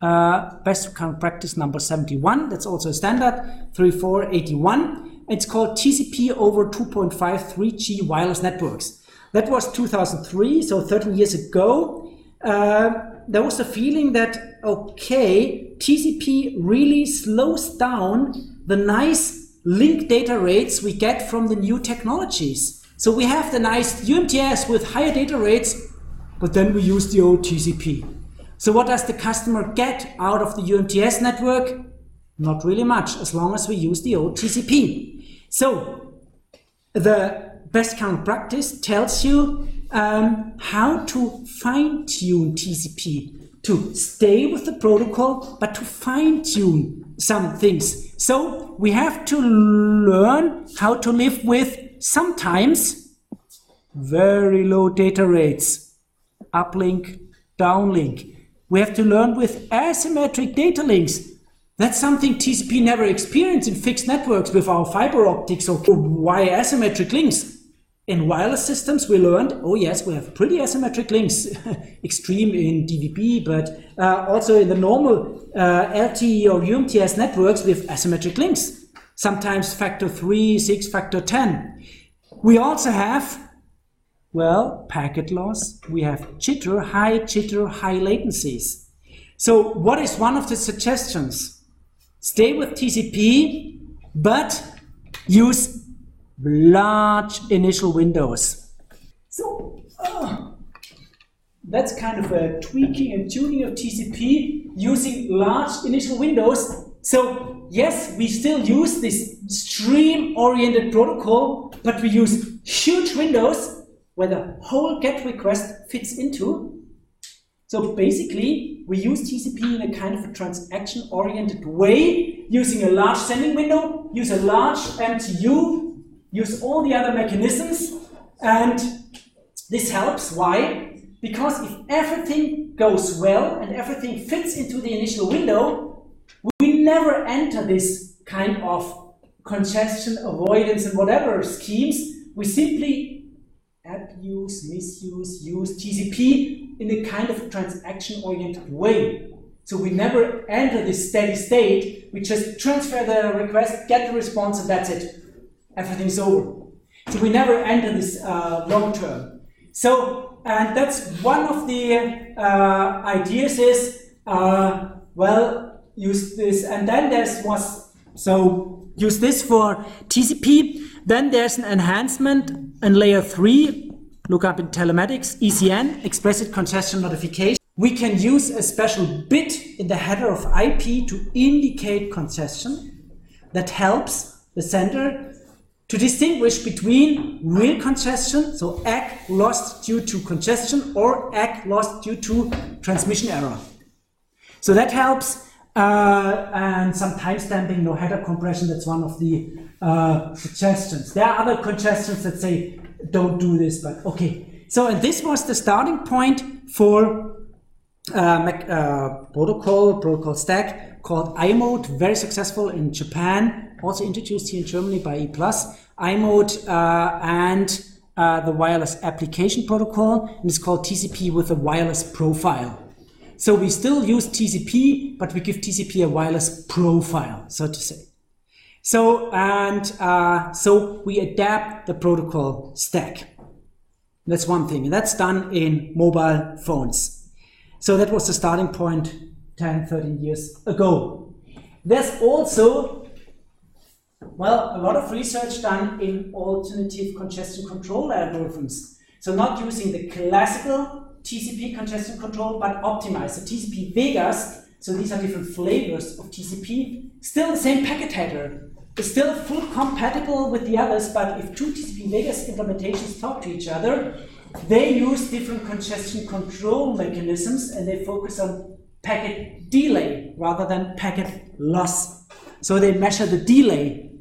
Uh, 0.02 0.56
best 0.64 0.94
current 0.94 1.20
practice 1.20 1.58
number 1.58 1.80
71, 1.80 2.50
that's 2.50 2.68
also 2.68 2.90
a 2.90 2.94
standard, 2.94 3.70
3481. 3.74 5.26
It's 5.28 5.46
called 5.46 5.78
TCP 5.78 6.32
over 6.38 6.70
2.5 6.70 7.12
3G 7.14 8.04
wireless 8.04 8.44
networks. 8.44 9.04
That 9.34 9.50
was 9.50 9.72
2003, 9.74 10.62
so 10.62 10.82
13 10.82 11.16
years 11.16 11.34
ago. 11.34 12.14
Uh, 12.44 12.94
there 13.28 13.44
was 13.44 13.60
a 13.60 13.66
feeling 13.66 14.14
that, 14.14 14.60
okay, 14.64 15.74
TCP 15.78 16.56
really 16.60 17.06
slows 17.06 17.76
down 17.78 18.34
the 18.66 18.76
nice 18.76 19.58
link 19.66 20.08
data 20.08 20.40
rates 20.40 20.82
we 20.82 20.94
get 20.94 21.30
from 21.30 21.48
the 21.48 21.56
new 21.56 21.80
technologies. 21.80 22.86
So 22.98 23.12
we 23.12 23.26
have 23.26 23.52
the 23.52 23.60
nice 23.60 24.08
UMTS 24.10 24.70
with 24.70 24.92
higher 24.92 25.14
data 25.14 25.38
rates, 25.38 25.76
but 26.40 26.54
then 26.54 26.74
we 26.74 26.82
use 26.82 27.12
the 27.12 27.22
old 27.22 27.44
TCP. 27.44 28.16
So 28.58 28.72
what 28.72 28.88
does 28.88 29.06
the 29.06 29.14
customer 29.14 29.72
get 29.74 30.16
out 30.20 30.42
of 30.42 30.56
the 30.56 30.64
UMTS 30.64 31.22
network? 31.22 31.86
Not 32.40 32.64
really 32.64 32.84
much, 32.84 33.18
as 33.18 33.34
long 33.34 33.54
as 33.54 33.68
we 33.68 33.76
use 33.76 34.02
the 34.02 34.16
old 34.16 34.38
TCP. 34.38 35.26
So 35.50 36.14
the 36.94 37.60
best 37.72 37.98
current 37.98 38.26
practice 38.26 38.80
tells 38.80 39.24
you 39.24 39.68
um, 39.92 40.54
how 40.60 41.06
to 41.06 41.46
fine 41.62 42.06
tune 42.06 42.56
TCP 42.56 43.64
to 43.64 43.94
stay 43.94 44.46
with 44.48 44.66
the 44.66 44.74
protocol, 44.74 45.58
but 45.60 45.76
to 45.76 45.82
fine 45.82 46.44
tune 46.44 47.16
some 47.18 47.58
things. 47.58 48.14
So 48.24 48.76
we 48.80 48.92
have 48.92 49.26
to 49.26 49.40
learn 49.40 50.68
how 50.78 50.96
to 50.96 51.12
live 51.12 51.44
with 51.44 51.78
sometimes 52.00 53.16
very 53.94 54.64
low 54.64 54.90
data 54.90 55.26
rates, 55.26 55.96
uplink, 56.54 57.20
downlink. 57.60 58.36
We 58.70 58.80
have 58.80 58.94
to 58.96 59.04
learn 59.04 59.36
with 59.36 59.70
asymmetric 59.70 60.56
data 60.56 60.84
links. 60.84 61.20
That's 61.78 62.00
something 62.00 62.36
TCP 62.36 62.82
never 62.82 63.04
experienced 63.04 63.68
in 63.68 63.76
fixed 63.76 64.08
networks 64.08 64.52
with 64.52 64.68
our 64.68 64.86
fiber 64.86 65.28
optics 65.28 65.70
or 65.70 65.78
why 65.78 66.48
asymmetric 66.48 67.12
links. 67.12 67.57
In 68.08 68.26
wireless 68.26 68.66
systems, 68.66 69.10
we 69.10 69.18
learned, 69.18 69.60
oh 69.64 69.76
yes, 69.76 70.08
we 70.08 70.14
have 70.14 70.34
pretty 70.34 70.60
asymmetric 70.60 71.12
links, 71.12 71.46
extreme 72.06 72.56
in 72.56 72.86
DVB, 72.88 73.44
but 73.44 73.82
uh, 73.98 74.26
also 74.30 74.62
in 74.62 74.70
the 74.70 74.76
normal 74.76 75.46
uh, 75.54 75.88
LTE 75.88 76.46
or 76.46 76.62
UMTS 76.62 77.18
networks 77.18 77.66
with 77.66 77.86
asymmetric 77.88 78.38
links, 78.38 78.86
sometimes 79.16 79.74
factor 79.74 80.08
3, 80.08 80.58
6, 80.58 80.88
factor 80.88 81.20
10. 81.20 81.84
We 82.44 82.58
also 82.58 82.92
have, 82.92 83.52
well, 84.32 84.86
packet 84.88 85.30
loss, 85.30 85.82
we 85.90 86.02
have 86.04 86.22
jitter, 86.38 86.82
high 86.82 87.20
jitter, 87.20 87.70
high 87.70 87.96
latencies. 87.96 88.86
So 89.36 89.74
what 89.74 90.00
is 90.00 90.18
one 90.18 90.38
of 90.38 90.48
the 90.48 90.56
suggestions? 90.56 91.62
Stay 92.22 92.54
with 92.54 92.70
TCP, 92.70 93.82
but 94.16 94.64
use 95.28 95.84
large 96.44 97.40
initial 97.50 97.94
windows. 97.94 98.72
So 99.30 99.82
uh, 100.04 100.52
that's 101.64 102.00
kind 102.00 102.24
of 102.24 102.32
a 102.32 102.60
tweaking 102.60 103.14
and 103.14 103.32
tuning 103.32 103.64
of 103.64 103.74
TCP 103.74 104.72
using 104.76 105.32
large 105.32 105.86
initial 105.86 106.18
windows. 106.18 106.92
So 107.02 107.68
yes, 107.70 108.16
we 108.18 108.28
still 108.28 108.60
use 108.60 109.02
this 109.02 109.38
stream-oriented 109.48 110.92
protocol, 110.92 111.74
but 111.84 112.02
we 112.02 112.10
use 112.10 112.60
huge 112.64 113.16
windows 113.16 113.84
where 114.16 114.28
the 114.28 114.58
whole 114.62 115.00
GET 115.00 115.26
request 115.26 115.90
fits 115.90 116.18
into. 116.18 116.74
So 117.68 117.94
basically, 117.94 118.86
we 118.88 118.98
use 118.98 119.30
TCP 119.30 119.76
in 119.76 119.94
a 119.94 120.00
kind 120.00 120.18
of 120.18 120.24
a 120.30 120.34
transaction-oriented 120.34 121.66
way, 121.66 122.46
using 122.50 122.88
a 122.88 122.92
large 122.92 123.18
sending 123.18 123.56
window, 123.56 124.10
use 124.14 124.32
a 124.32 124.38
large 124.38 124.78
MTU 124.78 125.87
use 126.32 126.62
all 126.62 126.84
the 126.84 126.94
other 126.94 127.14
mechanisms, 127.14 127.94
and 128.42 128.80
this 129.70 129.90
helps. 129.90 130.32
Why? 130.32 131.02
Because 131.22 131.64
if 131.64 131.78
everything 131.90 132.76
goes 132.76 133.18
well 133.20 133.60
and 133.60 133.76
everything 133.76 134.20
fits 134.28 134.56
into 134.56 134.80
the 134.80 134.92
initial 134.94 135.30
window, 135.30 136.06
we 136.60 136.84
never 136.84 137.26
enter 137.26 137.66
this 137.66 138.18
kind 138.26 138.62
of 138.62 139.16
congestion 139.44 140.18
avoidance 140.20 140.86
and 140.86 140.98
whatever 140.98 141.44
schemes. 141.44 141.98
We 142.36 142.46
simply 142.46 143.30
abuse, 143.86 144.70
misuse, 144.70 145.44
use 145.44 145.84
TCP 145.84 146.80
in 146.80 146.92
a 146.92 147.10
kind 147.10 147.30
of 147.30 147.50
transaction-oriented 147.50 148.72
way. 148.72 149.32
So 149.64 149.78
we 149.78 149.90
never 149.90 150.50
enter 150.50 150.86
this 150.86 151.10
steady 151.10 151.36
state. 151.36 152.10
We 152.14 152.22
just 152.22 152.60
transfer 152.60 153.04
the 153.06 153.38
request, 153.38 153.88
get 153.88 154.10
the 154.10 154.16
response, 154.16 154.60
and 154.60 154.70
that's 154.70 154.90
it 154.90 155.27
everything's 155.78 156.20
over. 156.20 156.68
So 157.10 157.20
we 157.20 157.30
never 157.30 157.54
enter 157.64 157.94
this 157.94 158.22
uh, 158.22 158.66
long 158.68 158.92
term. 158.92 159.42
So, 159.72 160.42
and 160.46 160.76
that's 160.76 161.08
one 161.22 161.44
of 161.46 161.68
the 161.68 162.34
uh, 162.38 163.02
ideas 163.06 163.60
is, 163.60 164.12
uh, 164.26 164.90
well, 165.16 165.84
use 165.96 166.36
this, 166.36 166.64
and 166.66 166.88
then 166.88 167.10
there's 167.10 167.44
was, 167.44 167.94
so 168.16 168.90
use 168.98 169.20
this 169.20 169.42
for 169.42 169.76
TCP. 170.10 170.84
Then 171.06 171.32
there's 171.32 171.58
an 171.58 171.66
enhancement 171.66 172.52
in 172.84 172.94
layer 172.96 173.22
three, 173.22 173.92
look 174.30 174.44
up 174.44 174.60
in 174.60 174.68
telematics, 174.68 175.38
ECN, 175.40 176.04
explicit 176.04 176.52
congestion 176.52 177.02
notification. 177.02 177.58
We 177.78 177.92
can 177.96 178.20
use 178.20 178.50
a 178.50 178.64
special 178.64 179.06
bit 179.30 179.80
in 179.80 179.88
the 179.88 179.96
header 179.96 180.30
of 180.30 180.46
IP 180.60 181.08
to 181.08 181.32
indicate 181.36 182.12
congestion 182.12 183.14
that 183.54 183.70
helps 183.70 184.46
the 184.56 184.64
sender 184.64 185.27
to 185.90 185.98
distinguish 185.98 186.60
between 186.60 187.40
real 187.44 187.82
congestion, 187.82 188.58
so 188.58 188.82
ACK 188.86 189.30
lost 189.30 189.86
due 189.86 190.02
to 190.02 190.20
congestion, 190.20 190.92
or 190.96 191.34
ACK 191.34 191.66
lost 191.66 192.04
due 192.04 192.18
to 192.18 192.52
transmission 192.82 193.30
error. 193.30 193.58
So 194.60 194.74
that 194.74 194.92
helps, 194.92 195.48
uh, 195.78 196.50
and 196.54 196.96
some 196.96 197.14
timestamping, 197.14 197.80
no 197.80 197.94
header 197.94 198.22
compression, 198.26 198.68
that's 198.68 198.86
one 198.86 199.04
of 199.04 199.18
the 199.20 199.50
uh, 199.82 200.36
suggestions. 200.36 201.14
There 201.14 201.24
are 201.24 201.40
other 201.40 201.62
congestions 201.62 202.24
that 202.24 202.42
say 202.42 202.80
don't 203.10 203.38
do 203.38 203.58
this, 203.58 203.82
but 203.82 204.06
okay. 204.06 204.66
So, 204.68 204.88
and 204.88 205.02
this 205.02 205.24
was 205.24 205.46
the 205.46 205.56
starting 205.56 206.00
point 206.00 206.44
for 206.72 207.38
uh, 208.14 208.18
uh 208.18 209.26
protocol, 209.32 210.02
protocol 210.02 210.36
stack 210.36 210.97
called 211.08 211.38
iMode, 211.38 211.86
very 211.98 212.16
successful 212.16 212.68
in 212.68 212.92
Japan 212.92 213.78
also 213.82 214.04
introduced 214.04 214.50
here 214.50 214.60
in 214.60 214.68
Germany 214.68 215.00
by 215.00 215.18
E+, 215.18 215.28
iMode 215.28 216.68
uh, 216.68 217.20
and 217.22 217.86
uh, 218.18 218.42
the 218.42 218.52
wireless 218.52 219.02
application 219.04 219.66
protocol, 219.66 220.28
and 220.42 220.50
it's 220.50 220.58
called 220.58 220.86
TCP 220.86 221.32
with 221.32 221.50
a 221.50 221.56
wireless 221.56 222.04
profile. 222.04 222.84
So 223.38 223.56
we 223.56 223.70
still 223.70 224.04
use 224.04 224.28
TCP, 224.28 225.18
but 225.18 225.34
we 225.34 225.40
give 225.40 225.58
TCP 225.58 226.04
a 226.04 226.10
wireless 226.10 226.66
profile, 226.66 227.46
so 227.48 227.68
to 227.68 227.80
say. 227.80 228.04
So, 228.82 229.32
and 229.32 229.90
uh, 230.02 230.52
so 230.52 231.02
we 231.06 231.20
adapt 231.20 231.88
the 231.88 231.94
protocol 231.94 232.76
stack. 232.76 233.30
That's 234.26 234.46
one 234.46 234.68
thing, 234.68 234.84
and 234.84 234.94
that's 234.94 235.14
done 235.14 235.56
in 235.56 235.94
mobile 235.96 236.58
phones. 236.66 237.32
So 237.80 237.96
that 237.96 238.12
was 238.12 238.28
the 238.28 238.34
starting 238.34 238.70
point 238.70 239.14
10, 239.58 239.88
13 239.88 240.24
years 240.24 240.62
ago. 240.66 241.36
There's 241.84 242.22
also, 242.22 243.10
well, 244.22 244.76
a 244.76 244.80
lot 244.82 244.96
of 244.96 245.12
research 245.12 245.62
done 245.62 246.00
in 246.00 246.34
alternative 246.34 247.16
congestion 247.16 247.68
control 247.68 248.10
algorithms. 248.10 248.98
So 249.20 249.36
not 249.36 249.60
using 249.64 249.92
the 249.92 250.08
classical 250.08 251.08
TCP 251.24 251.76
congestion 251.76 252.20
control, 252.20 252.60
but 252.60 252.82
optimized. 252.84 253.44
The 253.44 253.56
TCP 253.56 253.94
Vegas, 253.96 254.66
so 254.80 254.94
these 254.94 255.12
are 255.12 255.22
different 255.22 255.48
flavors 255.48 256.20
of 256.20 256.28
TCP, 256.28 257.10
still 257.22 257.52
the 257.52 257.58
same 257.58 257.86
packet 257.86 258.14
header. 258.14 258.72
It's 258.96 259.12
still 259.12 259.36
full 259.36 259.62
compatible 259.74 260.50
with 260.50 260.66
the 260.66 260.78
others, 260.78 261.14
but 261.14 261.40
if 261.40 261.56
two 261.56 261.74
TCP 261.74 262.10
Vegas 262.10 262.50
implementations 262.50 263.20
talk 263.20 263.42
to 263.44 263.50
each 263.50 263.68
other, 263.68 264.18
they 264.68 264.94
use 264.94 265.30
different 265.30 265.66
congestion 265.66 266.26
control 266.28 266.96
mechanisms 266.96 267.72
and 267.72 267.88
they 267.88 268.06
focus 268.06 268.40
on 268.40 268.77
packet 269.08 269.70
delay 269.70 270.34
rather 270.38 270.66
than 270.66 270.94
packet 270.98 271.30
loss. 271.58 272.28
So 272.62 272.78
they 272.80 272.92
measure 272.92 273.26
the 273.26 273.38
delay 273.38 274.12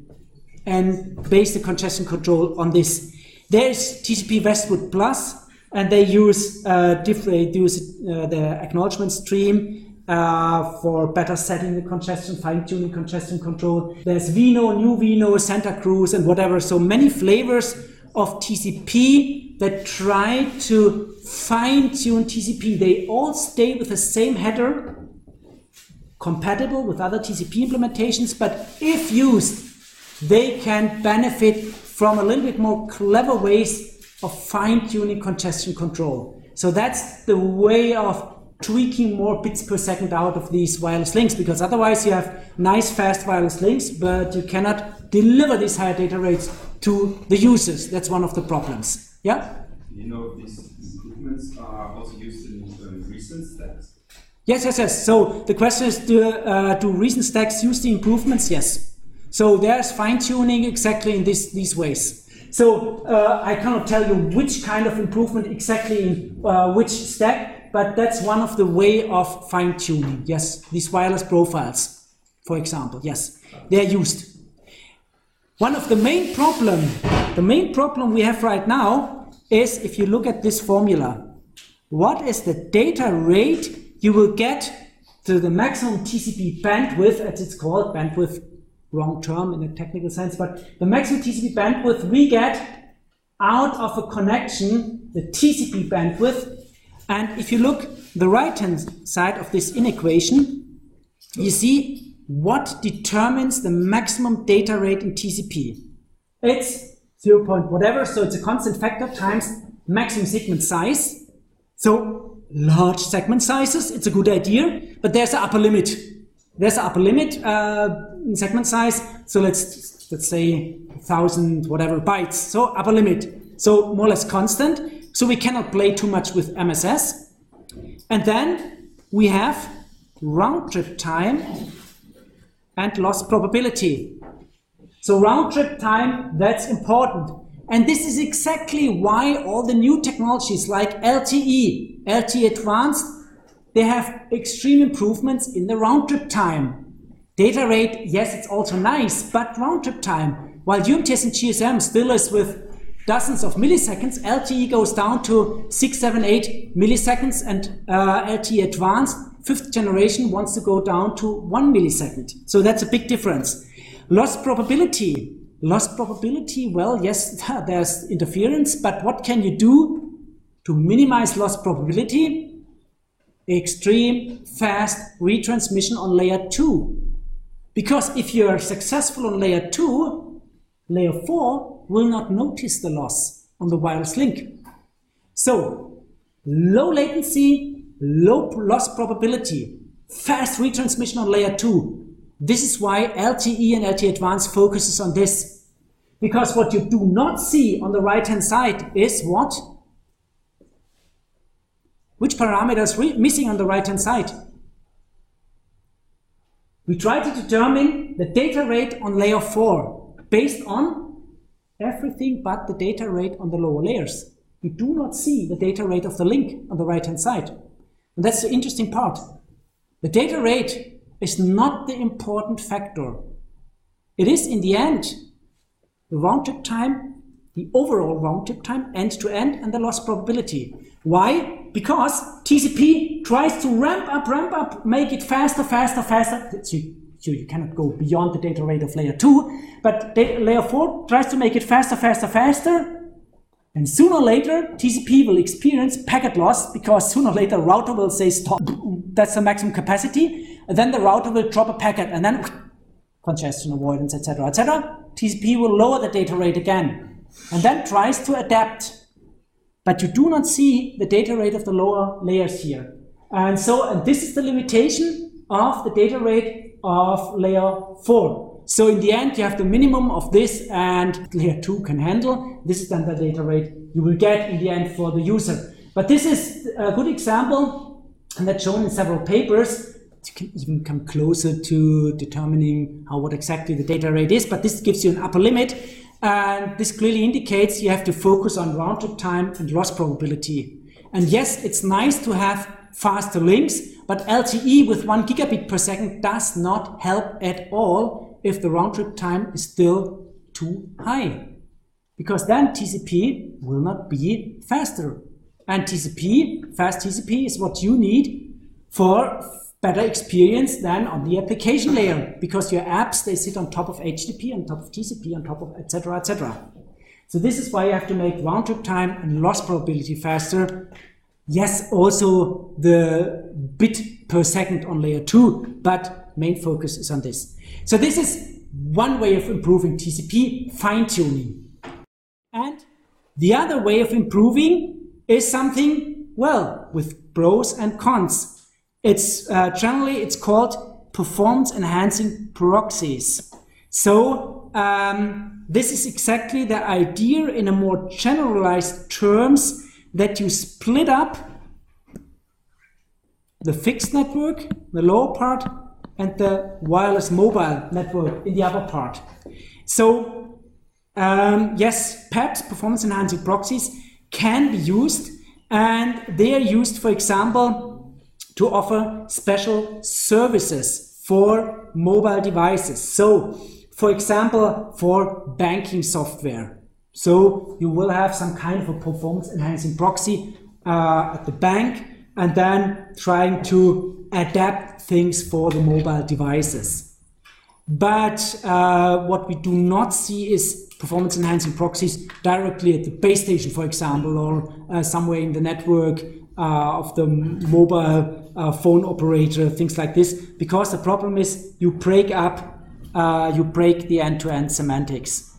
and 0.65 0.89
base 1.29 1.53
the 1.53 1.59
congestion 1.59 2.05
control 2.05 2.59
on 2.59 2.71
this. 2.71 3.13
There's 3.49 4.01
TCP 4.03 4.43
Westwood 4.43 4.91
Plus, 4.91 5.35
and 5.73 5.89
they 5.89 6.03
use 6.05 6.65
uh, 6.65 6.95
different 7.09 7.53
use 7.53 7.77
uh, 8.09 8.27
the 8.27 8.43
acknowledgement 8.65 9.11
stream 9.11 10.03
uh, 10.07 10.79
for 10.81 11.11
better 11.11 11.35
setting 11.35 11.75
the 11.75 11.87
congestion, 11.87 12.37
fine-tuning 12.37 12.91
congestion 12.91 13.39
control. 13.39 13.95
There's 14.05 14.29
Veno, 14.29 14.75
New 14.75 14.97
Vino, 14.97 15.37
Santa 15.37 15.79
Cruz, 15.81 16.13
and 16.13 16.25
whatever. 16.25 16.59
So 16.59 16.79
many 16.79 17.09
flavors 17.09 17.73
of 18.15 18.39
TCP 18.39 19.46
that 19.57 19.85
try 19.85 20.49
to 20.61 21.13
fine-tune 21.25 22.25
TCP. 22.25 22.77
They 22.77 23.07
all 23.07 23.33
stay 23.33 23.75
with 23.75 23.89
the 23.89 23.97
same 23.97 24.35
header, 24.35 25.07
compatible 26.19 26.83
with 26.83 26.99
other 26.99 27.19
TCP 27.19 27.69
implementations, 27.69 28.37
but 28.37 28.69
if 28.79 29.11
used, 29.11 29.65
they 30.27 30.59
can 30.59 31.01
benefit 31.01 31.63
from 31.63 32.19
a 32.19 32.23
little 32.23 32.43
bit 32.43 32.59
more 32.59 32.87
clever 32.87 33.35
ways 33.35 34.17
of 34.23 34.37
fine-tuning 34.45 35.19
congestion 35.19 35.75
control. 35.75 36.41
So 36.55 36.71
that's 36.71 37.25
the 37.25 37.37
way 37.37 37.95
of 37.95 38.35
tweaking 38.61 39.15
more 39.15 39.41
bits 39.41 39.61
per 39.61 39.77
second 39.77 40.13
out 40.13 40.35
of 40.35 40.51
these 40.51 40.79
wireless 40.79 41.13
links 41.13 41.35
because 41.35 41.61
otherwise 41.61 42.05
you 42.05 42.11
have 42.11 42.57
nice 42.57 42.91
fast 42.91 43.27
wireless 43.27 43.61
links 43.61 43.91
but 43.91 44.35
you 44.35 44.41
cannot 44.41 45.11
deliver 45.11 45.57
these 45.57 45.77
higher 45.77 45.95
data 45.95 46.17
rates 46.17 46.49
to 46.81 47.23
the 47.29 47.37
users. 47.37 47.89
That's 47.89 48.09
one 48.09 48.23
of 48.23 48.33
the 48.33 48.41
problems. 48.41 49.16
Yeah? 49.23 49.63
You 49.95 50.07
know, 50.07 50.35
these 50.35 50.71
improvements 50.81 51.57
are 51.57 51.95
also 51.95 52.17
used 52.17 52.45
in 52.45 52.63
uh, 52.63 53.07
recent 53.09 53.45
stacks? 53.45 53.93
Yes, 54.45 54.63
yes, 54.63 54.77
yes. 54.79 55.05
So 55.05 55.43
the 55.45 55.53
question 55.53 55.87
is 55.87 55.97
do, 55.99 56.23
uh, 56.23 56.75
do 56.75 56.91
recent 56.91 57.25
stacks 57.25 57.63
use 57.63 57.81
the 57.81 57.91
improvements? 57.91 58.49
Yes. 58.49 58.93
So 59.29 59.57
there's 59.57 59.91
fine 59.91 60.19
tuning 60.19 60.63
exactly 60.63 61.15
in 61.15 61.23
this, 61.23 61.51
these 61.51 61.75
ways. 61.75 62.29
So 62.51 63.05
uh, 63.05 63.41
I 63.43 63.55
cannot 63.55 63.87
tell 63.87 64.07
you 64.07 64.15
which 64.15 64.63
kind 64.63 64.87
of 64.87 64.97
improvement 64.99 65.47
exactly 65.47 66.01
in 66.01 66.41
uh, 66.45 66.73
which 66.73 66.89
stack, 66.89 67.73
but 67.73 67.95
that's 67.95 68.21
one 68.21 68.39
of 68.39 68.55
the 68.55 68.65
way 68.65 69.09
of 69.09 69.49
fine 69.49 69.77
tuning. 69.77 70.23
Yes, 70.25 70.61
these 70.69 70.89
wireless 70.91 71.23
profiles, 71.23 72.07
for 72.45 72.57
example, 72.57 73.01
yes, 73.03 73.37
they 73.69 73.85
are 73.85 73.89
used. 73.89 74.36
One 75.59 75.75
of 75.75 75.89
the 75.89 75.95
main 75.95 76.35
problem, 76.35 76.87
the 77.33 77.41
main 77.41 77.73
problem 77.73 78.13
we 78.13 78.21
have 78.21 78.43
right 78.43 78.67
now 78.67 79.31
is 79.49 79.79
if 79.79 79.97
you 79.97 80.05
look 80.05 80.27
at 80.27 80.43
this 80.43 80.61
formula, 80.61 81.33
what 81.89 82.21
is 82.27 82.43
the 82.43 82.53
data 82.53 83.11
rate 83.11 83.95
you 83.99 84.13
will 84.13 84.35
get 84.35 84.71
to 85.25 85.39
the 85.39 85.49
maximum 85.49 86.01
TCP 86.01 86.61
bandwidth, 86.61 87.21
as 87.21 87.41
it's 87.41 87.55
called, 87.55 87.95
bandwidth 87.95 88.43
wrong 88.91 89.19
term 89.19 89.51
in 89.51 89.63
a 89.63 89.73
technical 89.73 90.11
sense, 90.11 90.35
but 90.35 90.77
the 90.77 90.85
maximum 90.85 91.23
TCP 91.23 91.55
bandwidth 91.55 92.03
we 92.03 92.29
get 92.29 92.93
out 93.41 93.73
of 93.77 93.97
a 93.97 94.07
connection, 94.11 95.09
the 95.15 95.23
TCP 95.23 95.89
bandwidth. 95.89 96.55
And 97.09 97.39
if 97.39 97.51
you 97.51 97.57
look 97.57 97.89
the 98.15 98.29
right 98.29 98.57
hand 98.59 99.07
side 99.07 99.39
of 99.39 99.51
this 99.51 99.75
inequation, 99.75 100.79
you 101.33 101.49
see 101.49 102.06
what 102.27 102.75
determines 102.81 103.63
the 103.63 103.69
maximum 103.69 104.45
data 104.45 104.77
rate 104.77 105.01
in 105.01 105.13
TCP. 105.13 105.81
It's 106.43 106.97
0. 107.21 107.45
Point 107.45 107.71
whatever, 107.71 108.05
so 108.05 108.23
it's 108.23 108.35
a 108.35 108.41
constant 108.41 108.77
factor 108.77 109.07
times 109.15 109.49
maximum 109.87 110.25
segment 110.25 110.61
size. 110.61 111.25
So 111.75 112.37
large 112.51 112.99
segment 112.99 113.41
sizes, 113.43 113.91
it's 113.91 114.07
a 114.07 114.11
good 114.11 114.29
idea, 114.29 114.81
but 115.01 115.13
there's 115.13 115.33
an 115.33 115.39
upper 115.39 115.59
limit. 115.59 115.89
There's 116.57 116.77
an 116.77 116.85
upper 116.85 116.99
limit 116.99 117.43
uh, 117.43 118.05
in 118.25 118.35
segment 118.35 118.67
size. 118.67 119.01
So 119.25 119.41
let's 119.41 120.11
let's 120.11 120.27
say 120.27 120.79
thousand 121.01 121.67
whatever 121.67 121.99
bytes. 121.99 122.33
So 122.33 122.65
upper 122.75 122.91
limit. 122.91 123.33
So 123.57 123.93
more 123.95 124.05
or 124.05 124.09
less 124.09 124.23
constant. 124.23 125.15
So 125.15 125.25
we 125.25 125.35
cannot 125.35 125.71
play 125.71 125.93
too 125.95 126.07
much 126.07 126.33
with 126.33 126.55
MSS. 126.55 127.31
And 128.09 128.23
then 128.25 128.91
we 129.11 129.27
have 129.27 129.69
round 130.21 130.71
trip 130.71 130.97
time 130.97 131.41
and 132.77 132.97
loss 132.97 133.27
probability. 133.27 134.17
So 135.01 135.19
round 135.19 135.53
trip 135.53 135.79
time, 135.79 136.37
that's 136.37 136.67
important. 136.69 137.31
And 137.69 137.87
this 137.87 138.05
is 138.07 138.17
exactly 138.17 138.87
why 138.87 139.43
all 139.43 139.65
the 139.65 139.73
new 139.73 140.01
technologies 140.01 140.69
like 140.69 141.01
LTE, 141.01 142.05
LTE 142.05 142.51
Advanced, 142.51 143.05
they 143.73 143.81
have 143.83 144.21
extreme 144.31 144.81
improvements 144.81 145.55
in 145.55 145.67
the 145.67 145.75
round 145.75 146.07
trip 146.07 146.29
time. 146.29 146.85
Data 147.35 147.67
rate, 147.67 148.07
yes, 148.07 148.33
it's 148.33 148.47
also 148.47 148.75
nice, 148.77 149.29
but 149.29 149.57
round 149.57 149.83
trip 149.83 150.01
time, 150.01 150.61
while 150.63 150.81
UMTS 150.81 151.23
and 151.25 151.33
GSM 151.33 151.81
still 151.81 152.11
is 152.11 152.31
with 152.31 152.63
dozens 153.05 153.43
of 153.43 153.55
milliseconds, 153.55 154.19
LTE 154.23 154.71
goes 154.71 154.93
down 154.93 155.23
to 155.23 155.65
6, 155.69 155.99
7, 155.99 156.23
8 156.25 156.75
milliseconds, 156.75 157.43
and 157.45 157.83
uh, 157.87 158.25
LTE 158.25 158.63
Advanced, 158.63 159.17
fifth 159.47 159.71
generation, 159.71 160.29
wants 160.29 160.53
to 160.55 160.61
go 160.61 160.83
down 160.83 161.15
to 161.17 161.31
1 161.31 161.73
millisecond. 161.73 162.33
So 162.45 162.61
that's 162.61 162.83
a 162.83 162.87
big 162.87 163.07
difference. 163.07 163.65
Loss 164.09 164.43
probability. 164.43 165.33
Loss 165.61 165.95
probability, 165.95 166.67
well, 166.67 167.03
yes, 167.03 167.41
there's 167.67 168.09
interference, 168.11 168.75
but 168.75 169.03
what 169.03 169.23
can 169.23 169.41
you 169.41 169.57
do 169.57 170.19
to 170.65 170.75
minimize 170.75 171.37
loss 171.37 171.59
probability? 171.61 172.47
extreme 173.49 174.45
fast 174.45 175.17
retransmission 175.19 175.97
on 175.97 176.11
layer 176.11 176.47
2. 176.49 177.13
Because 177.73 178.15
if 178.17 178.35
you 178.35 178.47
are 178.47 178.59
successful 178.59 179.27
on 179.27 179.39
layer 179.39 179.69
2, 179.69 180.41
layer 180.89 181.13
4 181.25 181.85
will 181.87 182.07
not 182.07 182.31
notice 182.31 182.81
the 182.81 182.89
loss 182.89 183.47
on 183.59 183.69
the 183.69 183.77
wireless 183.77 184.17
link. 184.17 184.65
So, 185.33 186.03
low 186.45 186.91
latency, 186.91 187.76
low 187.99 188.49
loss 188.49 188.93
probability, 188.95 189.79
fast 190.09 190.59
retransmission 190.59 191.17
on 191.17 191.29
layer 191.29 191.55
2. 191.55 192.15
This 192.39 192.63
is 192.63 192.79
why 192.79 193.07
LTE 193.07 193.75
and 193.75 193.85
LTE 193.85 194.09
Advanced 194.09 194.53
focuses 194.53 194.99
on 194.99 195.13
this. 195.13 195.65
Because 196.19 196.55
what 196.55 196.73
you 196.73 196.81
do 196.89 197.05
not 197.05 197.39
see 197.39 197.79
on 197.81 197.91
the 197.91 198.01
right 198.01 198.27
hand 198.27 198.43
side 198.43 198.91
is 198.95 199.21
what? 199.23 199.53
Which 202.17 202.35
parameters 202.35 202.97
are 202.97 203.19
missing 203.19 203.49
on 203.49 203.57
the 203.57 203.65
right 203.65 203.85
hand 203.85 204.01
side? 204.01 204.31
We 206.87 206.97
try 206.97 207.19
to 207.19 207.41
determine 207.41 208.15
the 208.17 208.25
data 208.25 208.65
rate 208.65 208.97
on 209.01 209.17
layer 209.17 209.41
4 209.41 210.15
based 210.29 210.65
on 210.65 211.21
everything 211.79 212.41
but 212.43 212.65
the 212.67 212.73
data 212.73 213.09
rate 213.09 213.33
on 213.39 213.51
the 213.51 213.57
lower 213.57 213.83
layers. 213.83 214.33
We 214.63 214.69
do 214.69 214.95
not 214.95 215.13
see 215.13 215.47
the 215.47 215.55
data 215.55 215.85
rate 215.85 216.05
of 216.05 216.17
the 216.17 216.25
link 216.25 216.65
on 216.71 216.77
the 216.77 216.85
right 216.85 217.05
hand 217.05 217.19
side. 217.19 217.51
And 218.17 218.25
that's 218.25 218.41
the 218.41 218.49
interesting 218.49 218.91
part. 218.91 219.17
The 220.01 220.09
data 220.09 220.41
rate 220.41 220.99
is 221.21 221.39
not 221.39 221.87
the 221.87 221.95
important 221.95 222.59
factor. 222.59 223.15
It 224.17 224.27
is 224.27 224.47
in 224.47 224.61
the 224.61 224.75
end 224.75 225.05
the 226.09 226.17
round 226.17 226.45
trip 226.45 226.63
time, 226.63 227.21
the 227.55 227.69
overall 227.73 228.19
round 228.19 228.47
trip 228.47 228.63
time, 228.63 228.91
end 228.95 229.11
to 229.11 229.29
end, 229.29 229.55
and 229.55 229.73
the 229.73 229.79
loss 229.79 230.03
probability. 230.03 230.73
Why? 231.03 231.69
Because 231.73 232.21
TCP 232.43 233.25
tries 233.25 233.61
to 233.61 233.79
ramp 233.79 234.07
up, 234.09 234.27
ramp 234.27 234.53
up, 234.53 234.85
make 234.85 235.11
it 235.11 235.21
faster, 235.21 235.63
faster, 235.63 236.01
faster. 236.01 236.61
So 236.63 236.77
you, 236.77 236.95
so 237.19 237.31
you 237.31 237.45
cannot 237.45 237.75
go 237.75 237.91
beyond 237.91 238.35
the 238.35 238.39
data 238.39 238.63
rate 238.63 238.83
of 238.83 238.95
layer 238.95 239.15
2, 239.15 239.79
but 239.83 240.15
layer 240.15 240.61
4 240.61 241.07
tries 241.07 241.27
to 241.27 241.37
make 241.37 241.55
it 241.55 241.63
faster, 241.63 241.95
faster, 241.95 242.27
faster. 242.27 242.96
And 243.77 243.87
sooner 243.87 244.15
or 244.15 244.23
later, 244.23 244.69
TCP 244.73 245.27
will 245.27 245.37
experience 245.37 246.01
packet 246.07 246.35
loss 246.35 246.73
because 246.73 247.13
sooner 247.13 247.29
or 247.29 247.33
later, 247.33 247.59
router 247.59 247.93
will 247.93 248.09
say 248.09 248.31
stop. 248.31 248.59
That's 249.13 249.35
the 249.35 249.41
maximum 249.41 249.71
capacity. 249.71 250.59
And 250.67 250.75
then 250.75 250.89
the 250.91 250.99
router 250.99 251.31
will 251.31 251.49
drop 251.49 251.69
a 251.69 251.73
packet 251.73 252.09
and 252.09 252.25
then 252.25 252.43
congestion 253.23 253.73
avoidance, 253.73 254.15
etc., 254.15 254.47
etc. 254.47 254.97
TCP 255.13 255.59
will 255.59 255.77
lower 255.77 255.99
the 255.99 256.09
data 256.09 256.35
rate 256.35 256.57
again 256.57 257.23
and 257.51 257.61
then 257.61 257.85
tries 257.85 258.25
to 258.25 258.35
adapt 258.35 258.93
but 259.85 260.01
you 260.01 260.07
do 260.09 260.29
not 260.29 260.45
see 260.45 260.97
the 260.99 261.05
data 261.05 261.37
rate 261.37 261.53
of 261.53 261.63
the 261.63 261.71
lower 261.71 262.19
layers 262.21 262.61
here. 262.61 262.93
And 263.31 263.57
so, 263.57 263.89
and 263.89 264.03
this 264.05 264.21
is 264.21 264.35
the 264.35 264.41
limitation 264.41 265.45
of 265.49 265.85
the 265.85 265.91
data 265.91 266.19
rate 266.19 266.77
of 266.83 267.39
layer 267.39 267.71
4. 268.05 268.46
So 268.67 268.89
in 268.89 268.99
the 268.99 269.13
end, 269.13 269.37
you 269.37 269.45
have 269.45 269.57
the 269.57 269.63
minimum 269.63 270.11
of 270.11 270.31
this 270.33 270.67
and 270.69 271.33
layer 271.33 271.61
2 271.61 271.83
can 271.83 271.99
handle. 271.99 272.61
This 272.65 272.81
is 272.81 272.89
then 272.89 273.07
the 273.07 273.15
data 273.15 273.41
rate 273.41 273.71
you 273.95 274.03
will 274.03 274.17
get 274.17 274.49
in 274.49 274.59
the 274.59 274.69
end 274.69 274.93
for 274.93 275.11
the 275.11 275.21
user. 275.21 275.73
But 275.93 276.09
this 276.09 276.25
is 276.25 276.67
a 276.77 276.91
good 276.91 277.07
example, 277.07 278.05
and 278.37 278.45
that's 278.45 278.65
shown 278.65 278.83
in 278.83 278.89
several 278.91 279.19
papers. 279.19 279.97
You 280.25 280.33
can 280.35 280.51
even 280.53 280.83
come 280.83 281.05
closer 281.05 281.57
to 281.57 282.13
determining 282.17 283.05
how 283.09 283.19
what 283.19 283.31
exactly 283.31 283.73
the 283.73 283.85
data 283.85 284.11
rate 284.11 284.33
is, 284.33 284.45
but 284.45 284.63
this 284.63 284.81
gives 284.81 285.05
you 285.05 285.11
an 285.11 285.17
upper 285.17 285.39
limit. 285.39 285.73
And 286.21 286.77
this 286.77 286.91
clearly 286.91 287.23
indicates 287.23 287.81
you 287.81 287.89
have 287.89 288.03
to 288.03 288.11
focus 288.11 288.57
on 288.57 288.75
round 288.75 288.99
trip 288.99 289.17
time 289.17 289.53
and 289.59 289.71
loss 289.71 289.91
probability. 289.91 290.77
And 291.13 291.29
yes, 291.29 291.63
it's 291.63 291.83
nice 291.83 292.21
to 292.25 292.33
have 292.33 292.67
faster 292.91 293.39
links, 293.39 293.79
but 294.07 294.27
LTE 294.27 294.87
with 294.89 295.05
one 295.05 295.25
gigabit 295.25 295.69
per 295.69 295.77
second 295.77 296.21
does 296.21 296.57
not 296.57 297.01
help 297.01 297.37
at 297.41 297.69
all 297.71 298.26
if 298.47 298.61
the 298.61 298.69
round 298.69 298.95
trip 298.95 299.15
time 299.15 299.51
is 299.53 299.63
still 299.63 300.25
too 300.53 300.89
high. 300.99 301.49
Because 302.17 302.47
then 302.47 302.69
TCP 302.69 303.61
will 303.61 303.79
not 303.79 304.09
be 304.09 304.59
faster. 304.67 305.21
And 305.67 305.83
TCP, 305.83 306.75
fast 306.75 307.05
TCP, 307.05 307.45
is 307.45 307.59
what 307.59 307.83
you 307.83 307.97
need 307.97 308.55
for 308.89 309.43
better 309.81 310.01
experience 310.01 310.81
than 310.81 311.05
on 311.05 311.23
the 311.23 311.37
application 311.37 311.93
layer 311.93 312.35
because 312.41 312.73
your 312.73 312.81
apps 312.83 313.23
they 313.23 313.35
sit 313.35 313.57
on 313.57 313.69
top 313.69 313.89
of 313.89 313.97
HTTP, 313.97 314.53
on 314.53 314.65
top 314.65 314.79
of 314.79 314.91
TCP, 314.91 315.35
on 315.35 315.43
top 315.43 315.61
of 315.61 315.75
etc. 315.77 316.17
etc. 316.17 316.71
So 317.27 317.37
this 317.37 317.59
is 317.59 317.71
why 317.71 317.85
you 317.87 317.91
have 317.91 318.07
to 318.07 318.15
make 318.15 318.43
round 318.43 318.65
trip 318.65 318.83
time 318.83 319.11
and 319.21 319.41
loss 319.41 319.63
probability 319.63 320.15
faster 320.15 320.89
Yes, 321.47 321.91
also 321.93 322.73
the 322.77 323.53
bit 323.77 324.27
per 324.27 324.43
second 324.43 324.85
on 324.85 325.01
layer 325.01 325.23
2, 325.23 325.79
but 325.81 326.37
main 326.37 326.61
focus 326.61 326.97
is 326.97 327.09
on 327.09 327.21
this. 327.21 327.55
So 327.87 327.95
this 327.97 328.17
is 328.17 328.59
one 328.73 329.21
way 329.21 329.35
of 329.35 329.49
improving 329.49 329.97
TCP, 329.97 330.73
fine-tuning. 330.73 331.71
And 332.51 332.83
the 333.37 333.53
other 333.53 333.81
way 333.81 334.01
of 334.01 334.11
improving 334.11 335.07
is 335.29 335.49
something, 335.49 336.27
well, 336.35 336.89
with 336.91 337.33
pros 337.33 337.79
and 337.79 337.97
cons. 337.97 338.67
It's 339.03 339.49
uh, 339.49 339.69
generally, 339.69 340.17
it's 340.17 340.35
called 340.35 341.13
performance 341.13 341.73
enhancing 341.73 342.49
proxies. 342.53 343.53
So 343.89 344.69
um, 344.73 345.65
this 345.69 345.93
is 345.93 346.05
exactly 346.05 346.65
the 346.65 346.85
idea 346.85 347.47
in 347.47 347.69
a 347.69 347.71
more 347.71 348.09
generalized 348.09 349.09
terms 349.09 349.89
that 350.13 350.41
you 350.41 350.49
split 350.49 351.07
up 351.07 351.37
the 353.61 353.71
fixed 353.71 354.13
network, 354.13 354.67
the 354.91 355.01
lower 355.01 355.33
part, 355.33 355.63
and 356.17 356.37
the 356.37 356.77
wireless 356.81 357.31
mobile 357.31 357.87
network 357.91 358.45
in 358.45 358.55
the 358.55 358.63
upper 358.63 358.87
part. 358.87 359.21
So, 359.85 360.61
um, 361.15 361.75
yes, 361.77 362.29
PEPs, 362.29 362.67
performance 362.67 363.03
enhancing 363.03 363.43
proxies, 363.43 363.89
can 364.31 364.71
be 364.71 364.77
used, 364.77 365.31
and 365.69 366.37
they 366.37 366.53
are 366.53 366.59
used, 366.59 367.01
for 367.01 367.09
example, 367.09 368.15
to 368.55 368.67
offer 368.69 369.25
special 369.27 370.01
services 370.03 371.21
for 371.25 371.91
mobile 371.93 372.41
devices. 372.41 373.01
So, 373.01 373.59
for 373.95 374.11
example, 374.11 374.93
for 374.97 375.47
banking 375.57 376.03
software. 376.03 376.79
So 377.13 377.77
you 377.79 377.89
will 377.89 378.09
have 378.09 378.35
some 378.35 378.55
kind 378.55 378.81
of 378.81 378.89
a 378.89 378.99
performance 378.99 379.51
enhancing 379.51 379.97
proxy 379.97 380.55
uh, 380.85 381.31
at 381.33 381.45
the 381.45 381.51
bank 381.51 382.05
and 382.37 382.55
then 382.55 383.07
trying 383.17 383.63
to 383.63 384.27
adapt 384.31 385.01
things 385.01 385.47
for 385.47 385.71
the 385.71 385.81
mobile 385.81 386.23
devices. 386.23 387.15
But 387.87 388.59
uh, 388.63 389.25
what 389.25 389.47
we 389.47 389.55
do 389.55 389.71
not 389.71 390.13
see 390.13 390.53
is 390.53 390.89
performance 390.99 391.37
enhancing 391.37 391.73
proxies 391.73 392.27
directly 392.43 392.97
at 392.97 393.05
the 393.05 393.11
base 393.11 393.43
station, 393.43 393.71
for 393.71 393.85
example, 393.85 394.37
or 394.37 394.73
uh, 394.89 395.03
somewhere 395.03 395.39
in 395.39 395.53
the 395.53 395.61
network 395.61 396.21
uh, 396.57 396.97
of 396.99 397.15
the 397.15 397.25
mobile 397.25 398.51
uh, 398.55 398.71
phone 398.71 399.05
operator, 399.05 399.69
things 399.69 399.97
like 399.97 400.15
this, 400.15 400.33
because 400.33 400.91
the 400.91 400.97
problem 400.97 401.37
is 401.37 401.73
you 401.79 401.91
break 401.91 402.31
up, 402.31 402.83
uh, 403.15 403.51
you 403.55 403.63
break 403.63 404.07
the 404.07 404.19
end 404.19 404.39
to 404.41 404.49
end 404.49 404.71
semantics. 404.71 405.55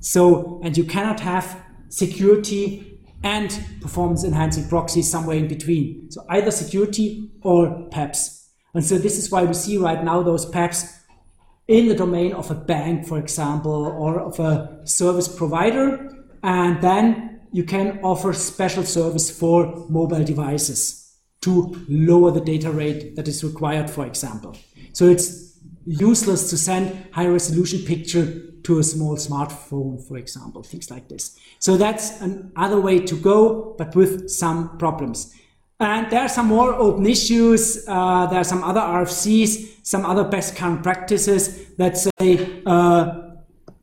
So, 0.00 0.60
and 0.64 0.76
you 0.76 0.84
cannot 0.84 1.20
have 1.20 1.56
security 1.88 2.91
and 3.22 3.64
performance 3.80 4.24
enhancing 4.24 4.68
proxies 4.68 5.10
somewhere 5.10 5.36
in 5.36 5.48
between. 5.48 6.10
So 6.10 6.24
either 6.28 6.50
security 6.50 7.30
or 7.42 7.88
PEPs. 7.90 8.48
And 8.74 8.84
so 8.84 8.98
this 8.98 9.18
is 9.18 9.30
why 9.30 9.44
we 9.44 9.54
see 9.54 9.76
right 9.76 10.02
now 10.02 10.22
those 10.22 10.50
PEPs 10.50 10.98
in 11.68 11.88
the 11.88 11.94
domain 11.94 12.32
of 12.32 12.50
a 12.50 12.54
bank, 12.54 13.06
for 13.06 13.18
example, 13.18 13.72
or 13.72 14.20
of 14.20 14.40
a 14.40 14.80
service 14.84 15.28
provider. 15.28 16.10
And 16.42 16.82
then 16.82 17.40
you 17.52 17.64
can 17.64 18.00
offer 18.02 18.32
special 18.32 18.82
service 18.82 19.30
for 19.30 19.86
mobile 19.88 20.24
devices 20.24 21.16
to 21.42 21.76
lower 21.88 22.30
the 22.30 22.40
data 22.40 22.70
rate 22.70 23.16
that 23.16 23.28
is 23.28 23.44
required, 23.44 23.90
for 23.90 24.06
example. 24.06 24.56
So 24.92 25.08
it's 25.08 25.51
useless 25.86 26.50
to 26.50 26.56
send 26.56 27.06
high 27.12 27.26
resolution 27.26 27.80
picture 27.84 28.52
to 28.62 28.78
a 28.78 28.82
small 28.82 29.16
smartphone, 29.16 30.00
for 30.06 30.16
example, 30.16 30.62
things 30.62 30.90
like 30.90 31.08
this. 31.08 31.38
So 31.58 31.76
that's 31.76 32.20
another 32.20 32.80
way 32.80 33.00
to 33.00 33.16
go, 33.16 33.74
but 33.78 33.94
with 33.96 34.30
some 34.30 34.78
problems. 34.78 35.34
And 35.80 36.08
there 36.10 36.20
are 36.20 36.28
some 36.28 36.46
more 36.46 36.74
open 36.74 37.06
issues. 37.06 37.84
Uh, 37.88 38.26
there 38.26 38.38
are 38.38 38.44
some 38.44 38.62
other 38.62 38.80
RFCs, 38.80 39.84
some 39.84 40.06
other 40.06 40.22
best 40.22 40.54
current 40.54 40.82
practices 40.84 41.74
that 41.74 41.96
say 41.96 42.62
uh, 42.64 43.18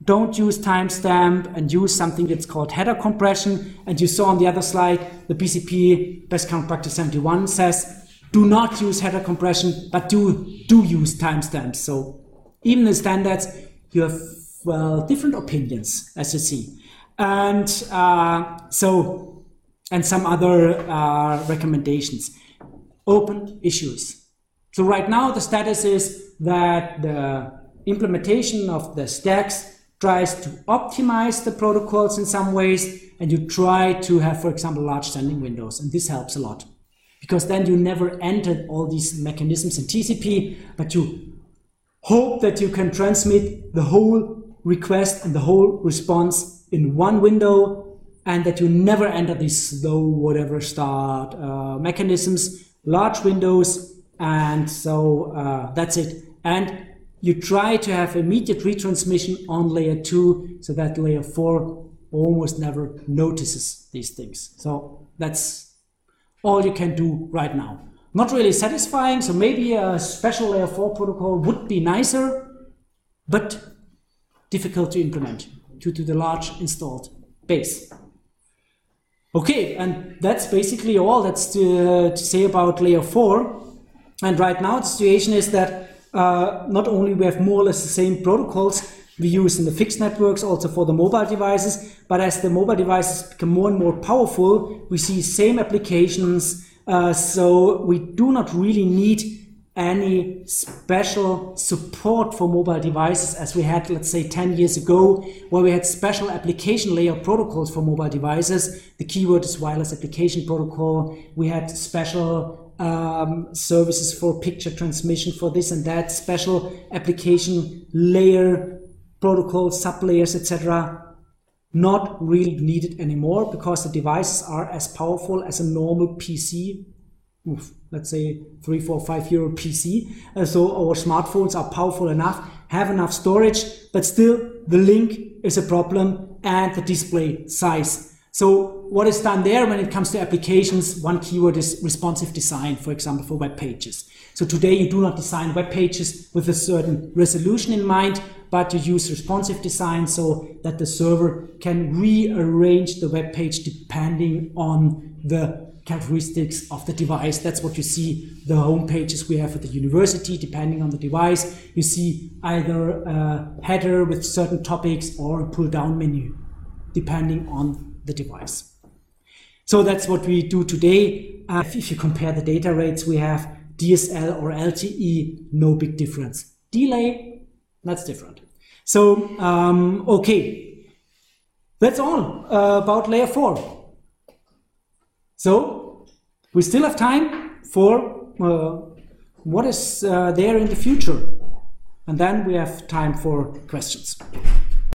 don't 0.05 0.37
use 0.37 0.57
timestamp 0.57 1.53
and 1.57 1.71
use 1.73 1.93
something 1.93 2.25
that's 2.25 2.45
called 2.45 2.71
header 2.71 2.95
compression. 2.95 3.77
And 3.85 3.99
you 3.99 4.07
saw 4.07 4.25
on 4.27 4.37
the 4.37 4.47
other 4.47 4.61
slide, 4.61 5.27
the 5.27 5.35
BCP 5.35 6.29
best 6.29 6.47
current 6.47 6.69
practice 6.69 6.93
71 6.93 7.47
says 7.47 7.98
do 8.31 8.45
not 8.45 8.79
use 8.81 8.99
header 8.99 9.19
compression, 9.19 9.89
but 9.91 10.09
do, 10.09 10.45
do 10.67 10.83
use 10.83 11.17
timestamps. 11.17 11.77
So 11.77 12.21
even 12.63 12.83
the 12.85 12.93
standards, 12.93 13.47
you 13.91 14.01
have 14.03 14.19
well, 14.63 15.05
different 15.07 15.35
opinions, 15.35 16.11
as 16.15 16.33
you 16.33 16.39
see. 16.39 16.79
And 17.17 17.67
uh, 17.91 18.69
so, 18.69 19.45
and 19.91 20.05
some 20.05 20.25
other 20.25 20.79
uh, 20.89 21.43
recommendations. 21.47 22.31
Open 23.07 23.59
issues. 23.63 24.27
So 24.73 24.83
right 24.83 25.09
now 25.09 25.31
the 25.31 25.41
status 25.41 25.83
is 25.83 26.35
that 26.39 27.01
the 27.01 27.51
implementation 27.85 28.69
of 28.69 28.95
the 28.95 29.07
stacks 29.07 29.79
tries 29.99 30.39
to 30.41 30.49
optimize 30.67 31.43
the 31.43 31.51
protocols 31.51 32.17
in 32.17 32.25
some 32.25 32.53
ways, 32.53 33.03
and 33.19 33.31
you 33.31 33.47
try 33.47 33.93
to 33.93 34.19
have, 34.19 34.41
for 34.41 34.49
example, 34.49 34.83
large 34.83 35.09
sending 35.09 35.41
windows, 35.41 35.79
and 35.79 35.91
this 35.91 36.07
helps 36.07 36.35
a 36.35 36.39
lot. 36.39 36.63
Because 37.29 37.47
then 37.47 37.67
you 37.67 37.77
never 37.77 38.19
entered 38.23 38.65
all 38.69 38.87
these 38.87 39.19
mechanisms 39.19 39.77
in 39.77 39.85
TCP, 39.85 40.57
but 40.75 40.95
you 40.95 41.37
hope 42.01 42.41
that 42.41 42.59
you 42.59 42.69
can 42.69 42.89
transmit 42.89 43.71
the 43.75 43.83
whole 43.83 44.57
request 44.63 45.25
and 45.25 45.35
the 45.35 45.41
whole 45.41 45.73
response 45.83 46.65
in 46.71 46.95
one 46.95 47.21
window 47.21 47.99
and 48.25 48.43
that 48.45 48.59
you 48.59 48.67
never 48.67 49.05
enter 49.05 49.35
these 49.35 49.79
slow 49.79 49.99
whatever 49.99 50.59
start 50.59 51.35
uh, 51.35 51.77
mechanisms, 51.77 52.67
large 52.83 53.23
windows, 53.23 54.01
and 54.19 54.67
so 54.67 55.31
uh, 55.33 55.71
that's 55.73 55.97
it. 55.97 56.23
And 56.43 56.87
you 57.21 57.39
try 57.39 57.77
to 57.77 57.93
have 57.93 58.15
immediate 58.15 58.61
retransmission 58.61 59.45
on 59.47 59.69
layer 59.69 60.01
2 60.01 60.57
so 60.61 60.73
that 60.73 60.97
layer 60.97 61.21
4 61.21 61.89
almost 62.11 62.57
never 62.57 62.99
notices 63.07 63.87
these 63.91 64.09
things. 64.09 64.55
So 64.57 65.05
that's 65.19 65.68
all 66.43 66.65
you 66.65 66.71
can 66.71 66.95
do 66.95 67.27
right 67.31 67.55
now. 67.55 67.89
Not 68.13 68.31
really 68.31 68.51
satisfying, 68.51 69.21
so 69.21 69.33
maybe 69.33 69.73
a 69.73 69.99
special 69.99 70.49
layer 70.49 70.67
4 70.67 70.95
protocol 70.95 71.37
would 71.39 71.67
be 71.67 71.79
nicer, 71.79 72.47
but 73.27 73.59
difficult 74.49 74.91
to 74.91 75.01
implement 75.01 75.47
due 75.77 75.91
to 75.91 76.03
the 76.03 76.15
large 76.15 76.59
installed 76.59 77.09
base. 77.45 77.91
Okay, 79.35 79.75
and 79.75 80.17
that's 80.21 80.47
basically 80.47 80.97
all 80.97 81.21
that's 81.21 81.53
to, 81.53 82.09
to 82.09 82.17
say 82.17 82.45
about 82.45 82.81
layer 82.81 83.03
4. 83.03 83.63
And 84.23 84.39
right 84.39 84.59
now 84.59 84.79
the 84.79 84.85
situation 84.85 85.33
is 85.33 85.51
that 85.51 85.91
uh, 86.13 86.65
not 86.67 86.87
only 86.87 87.13
we 87.13 87.25
have 87.25 87.39
more 87.39 87.61
or 87.61 87.65
less 87.65 87.83
the 87.83 87.89
same 87.89 88.23
protocols 88.23 88.98
we 89.19 89.27
use 89.27 89.59
in 89.59 89.65
the 89.65 89.71
fixed 89.71 89.99
networks 89.99 90.43
also 90.43 90.67
for 90.67 90.85
the 90.85 90.93
mobile 90.93 91.25
devices, 91.25 91.97
but 92.07 92.21
as 92.21 92.41
the 92.41 92.49
mobile 92.49 92.75
devices 92.75 93.29
become 93.29 93.49
more 93.49 93.69
and 93.69 93.77
more 93.77 93.93
powerful, 93.97 94.87
we 94.89 94.97
see 94.97 95.21
same 95.21 95.59
applications. 95.59 96.65
Uh, 96.87 97.13
so 97.13 97.83
we 97.83 97.99
do 97.99 98.31
not 98.31 98.53
really 98.53 98.85
need 98.85 99.39
any 99.75 100.45
special 100.45 101.55
support 101.55 102.33
for 102.33 102.49
mobile 102.49 102.79
devices 102.79 103.33
as 103.35 103.55
we 103.55 103.61
had, 103.61 103.89
let's 103.89 104.11
say, 104.11 104.27
10 104.27 104.57
years 104.57 104.75
ago, 104.75 105.21
where 105.49 105.63
we 105.63 105.71
had 105.71 105.85
special 105.85 106.29
application 106.29 106.93
layer 106.95 107.15
protocols 107.15 107.73
for 107.73 107.81
mobile 107.81 108.09
devices. 108.09 108.81
The 108.97 109.05
keyword 109.05 109.45
is 109.45 109.57
wireless 109.57 109.93
application 109.93 110.45
protocol. 110.45 111.17
We 111.35 111.47
had 111.47 111.71
special 111.71 112.73
um, 112.79 113.53
services 113.53 114.17
for 114.17 114.39
picture 114.39 114.71
transmission 114.71 115.33
for 115.33 115.51
this 115.51 115.71
and 115.71 115.85
that, 115.85 116.11
special 116.11 116.73
application 116.91 117.85
layer, 117.93 118.78
protocol, 119.19 119.69
sublayers, 119.69 120.35
etc. 120.35 121.15
Not 121.73 122.17
really 122.25 122.55
needed 122.55 122.99
anymore 122.99 123.51
because 123.51 123.83
the 123.83 123.89
devices 123.89 124.43
are 124.47 124.69
as 124.71 124.87
powerful 124.87 125.43
as 125.43 125.59
a 125.59 125.63
normal 125.63 126.15
PC. 126.15 126.85
Oof, 127.47 127.71
let's 127.91 128.09
say 128.09 128.41
three, 128.63 128.79
four, 128.79 128.99
five 128.99 129.31
euro 129.31 129.51
PC. 129.51 130.11
So 130.45 130.75
our 130.75 130.95
smartphones 130.95 131.55
are 131.55 131.69
powerful 131.69 132.09
enough, 132.09 132.47
have 132.69 132.89
enough 132.89 133.13
storage, 133.13 133.63
but 133.93 134.05
still 134.05 134.51
the 134.67 134.77
link 134.77 135.19
is 135.43 135.57
a 135.57 135.61
problem 135.61 136.37
and 136.43 136.73
the 136.75 136.81
display 136.81 137.47
size. 137.47 138.18
So 138.39 138.85
what 138.87 139.05
is 139.05 139.21
done 139.21 139.43
there 139.43 139.67
when 139.67 139.81
it 139.81 139.91
comes 139.91 140.11
to 140.11 140.19
applications? 140.21 141.01
One 141.01 141.19
keyword 141.19 141.57
is 141.57 141.81
responsive 141.83 142.31
design, 142.31 142.77
for 142.77 142.93
example, 142.93 143.25
for 143.25 143.35
web 143.35 143.57
pages. 143.57 144.09
So 144.33 144.45
today 144.45 144.71
you 144.75 144.89
do 144.89 145.01
not 145.01 145.17
design 145.17 145.53
web 145.53 145.69
pages 145.71 146.29
with 146.33 146.47
a 146.47 146.53
certain 146.53 147.11
resolution 147.15 147.73
in 147.73 147.83
mind, 147.83 148.21
but 148.49 148.73
you 148.73 148.79
use 148.79 149.09
responsive 149.09 149.61
design 149.61 150.07
so 150.07 150.47
that 150.63 150.79
the 150.79 150.85
server 150.85 151.49
can 151.59 151.99
rearrange 151.99 153.01
the 153.01 153.09
web 153.09 153.33
page 153.33 153.65
depending 153.65 154.53
on 154.55 155.17
the 155.21 155.73
characteristics 155.83 156.71
of 156.71 156.85
the 156.85 156.93
device. 156.93 157.39
That's 157.39 157.61
what 157.61 157.75
you 157.75 157.83
see 157.83 158.41
the 158.47 158.55
home 158.55 158.87
pages 158.87 159.27
we 159.27 159.35
have 159.35 159.53
at 159.53 159.63
the 159.63 159.67
university, 159.67 160.37
depending 160.37 160.81
on 160.81 160.91
the 160.91 160.97
device. 160.97 161.61
You 161.75 161.83
see 161.83 162.31
either 162.43 163.03
a 163.03 163.51
header 163.63 164.05
with 164.05 164.25
certain 164.25 164.63
topics 164.63 165.19
or 165.19 165.41
a 165.41 165.49
pull 165.49 165.67
down 165.67 165.97
menu, 165.97 166.37
depending 166.93 167.45
on 167.49 167.89
the 168.05 168.13
device. 168.13 168.73
So 169.65 169.83
that's 169.83 170.07
what 170.07 170.25
we 170.25 170.43
do 170.43 170.63
today. 170.63 171.43
Uh, 171.47 171.63
if 171.65 171.91
you 171.91 171.97
compare 171.97 172.31
the 172.31 172.41
data 172.41 172.73
rates, 172.73 173.05
we 173.05 173.17
have 173.17 173.55
DSL 173.75 174.41
or 174.41 174.51
LTE, 174.51 175.47
no 175.51 175.75
big 175.75 175.97
difference. 175.97 176.55
Delay, 176.71 177.43
that's 177.83 178.03
different. 178.03 178.41
So, 178.83 179.37
um, 179.39 180.07
okay, 180.07 180.87
that's 181.79 181.99
all 181.99 182.45
uh, 182.51 182.79
about 182.79 183.09
layer 183.09 183.27
4. 183.27 183.93
So, 185.35 186.07
we 186.53 186.61
still 186.61 186.83
have 186.83 186.95
time 186.95 187.61
for 187.63 188.33
uh, 188.41 188.81
what 189.43 189.65
is 189.65 190.03
uh, 190.03 190.31
there 190.31 190.57
in 190.57 190.67
the 190.67 190.75
future. 190.75 191.19
And 192.07 192.17
then 192.17 192.45
we 192.45 192.55
have 192.55 192.87
time 192.87 193.13
for 193.13 193.53
questions. 193.67 194.17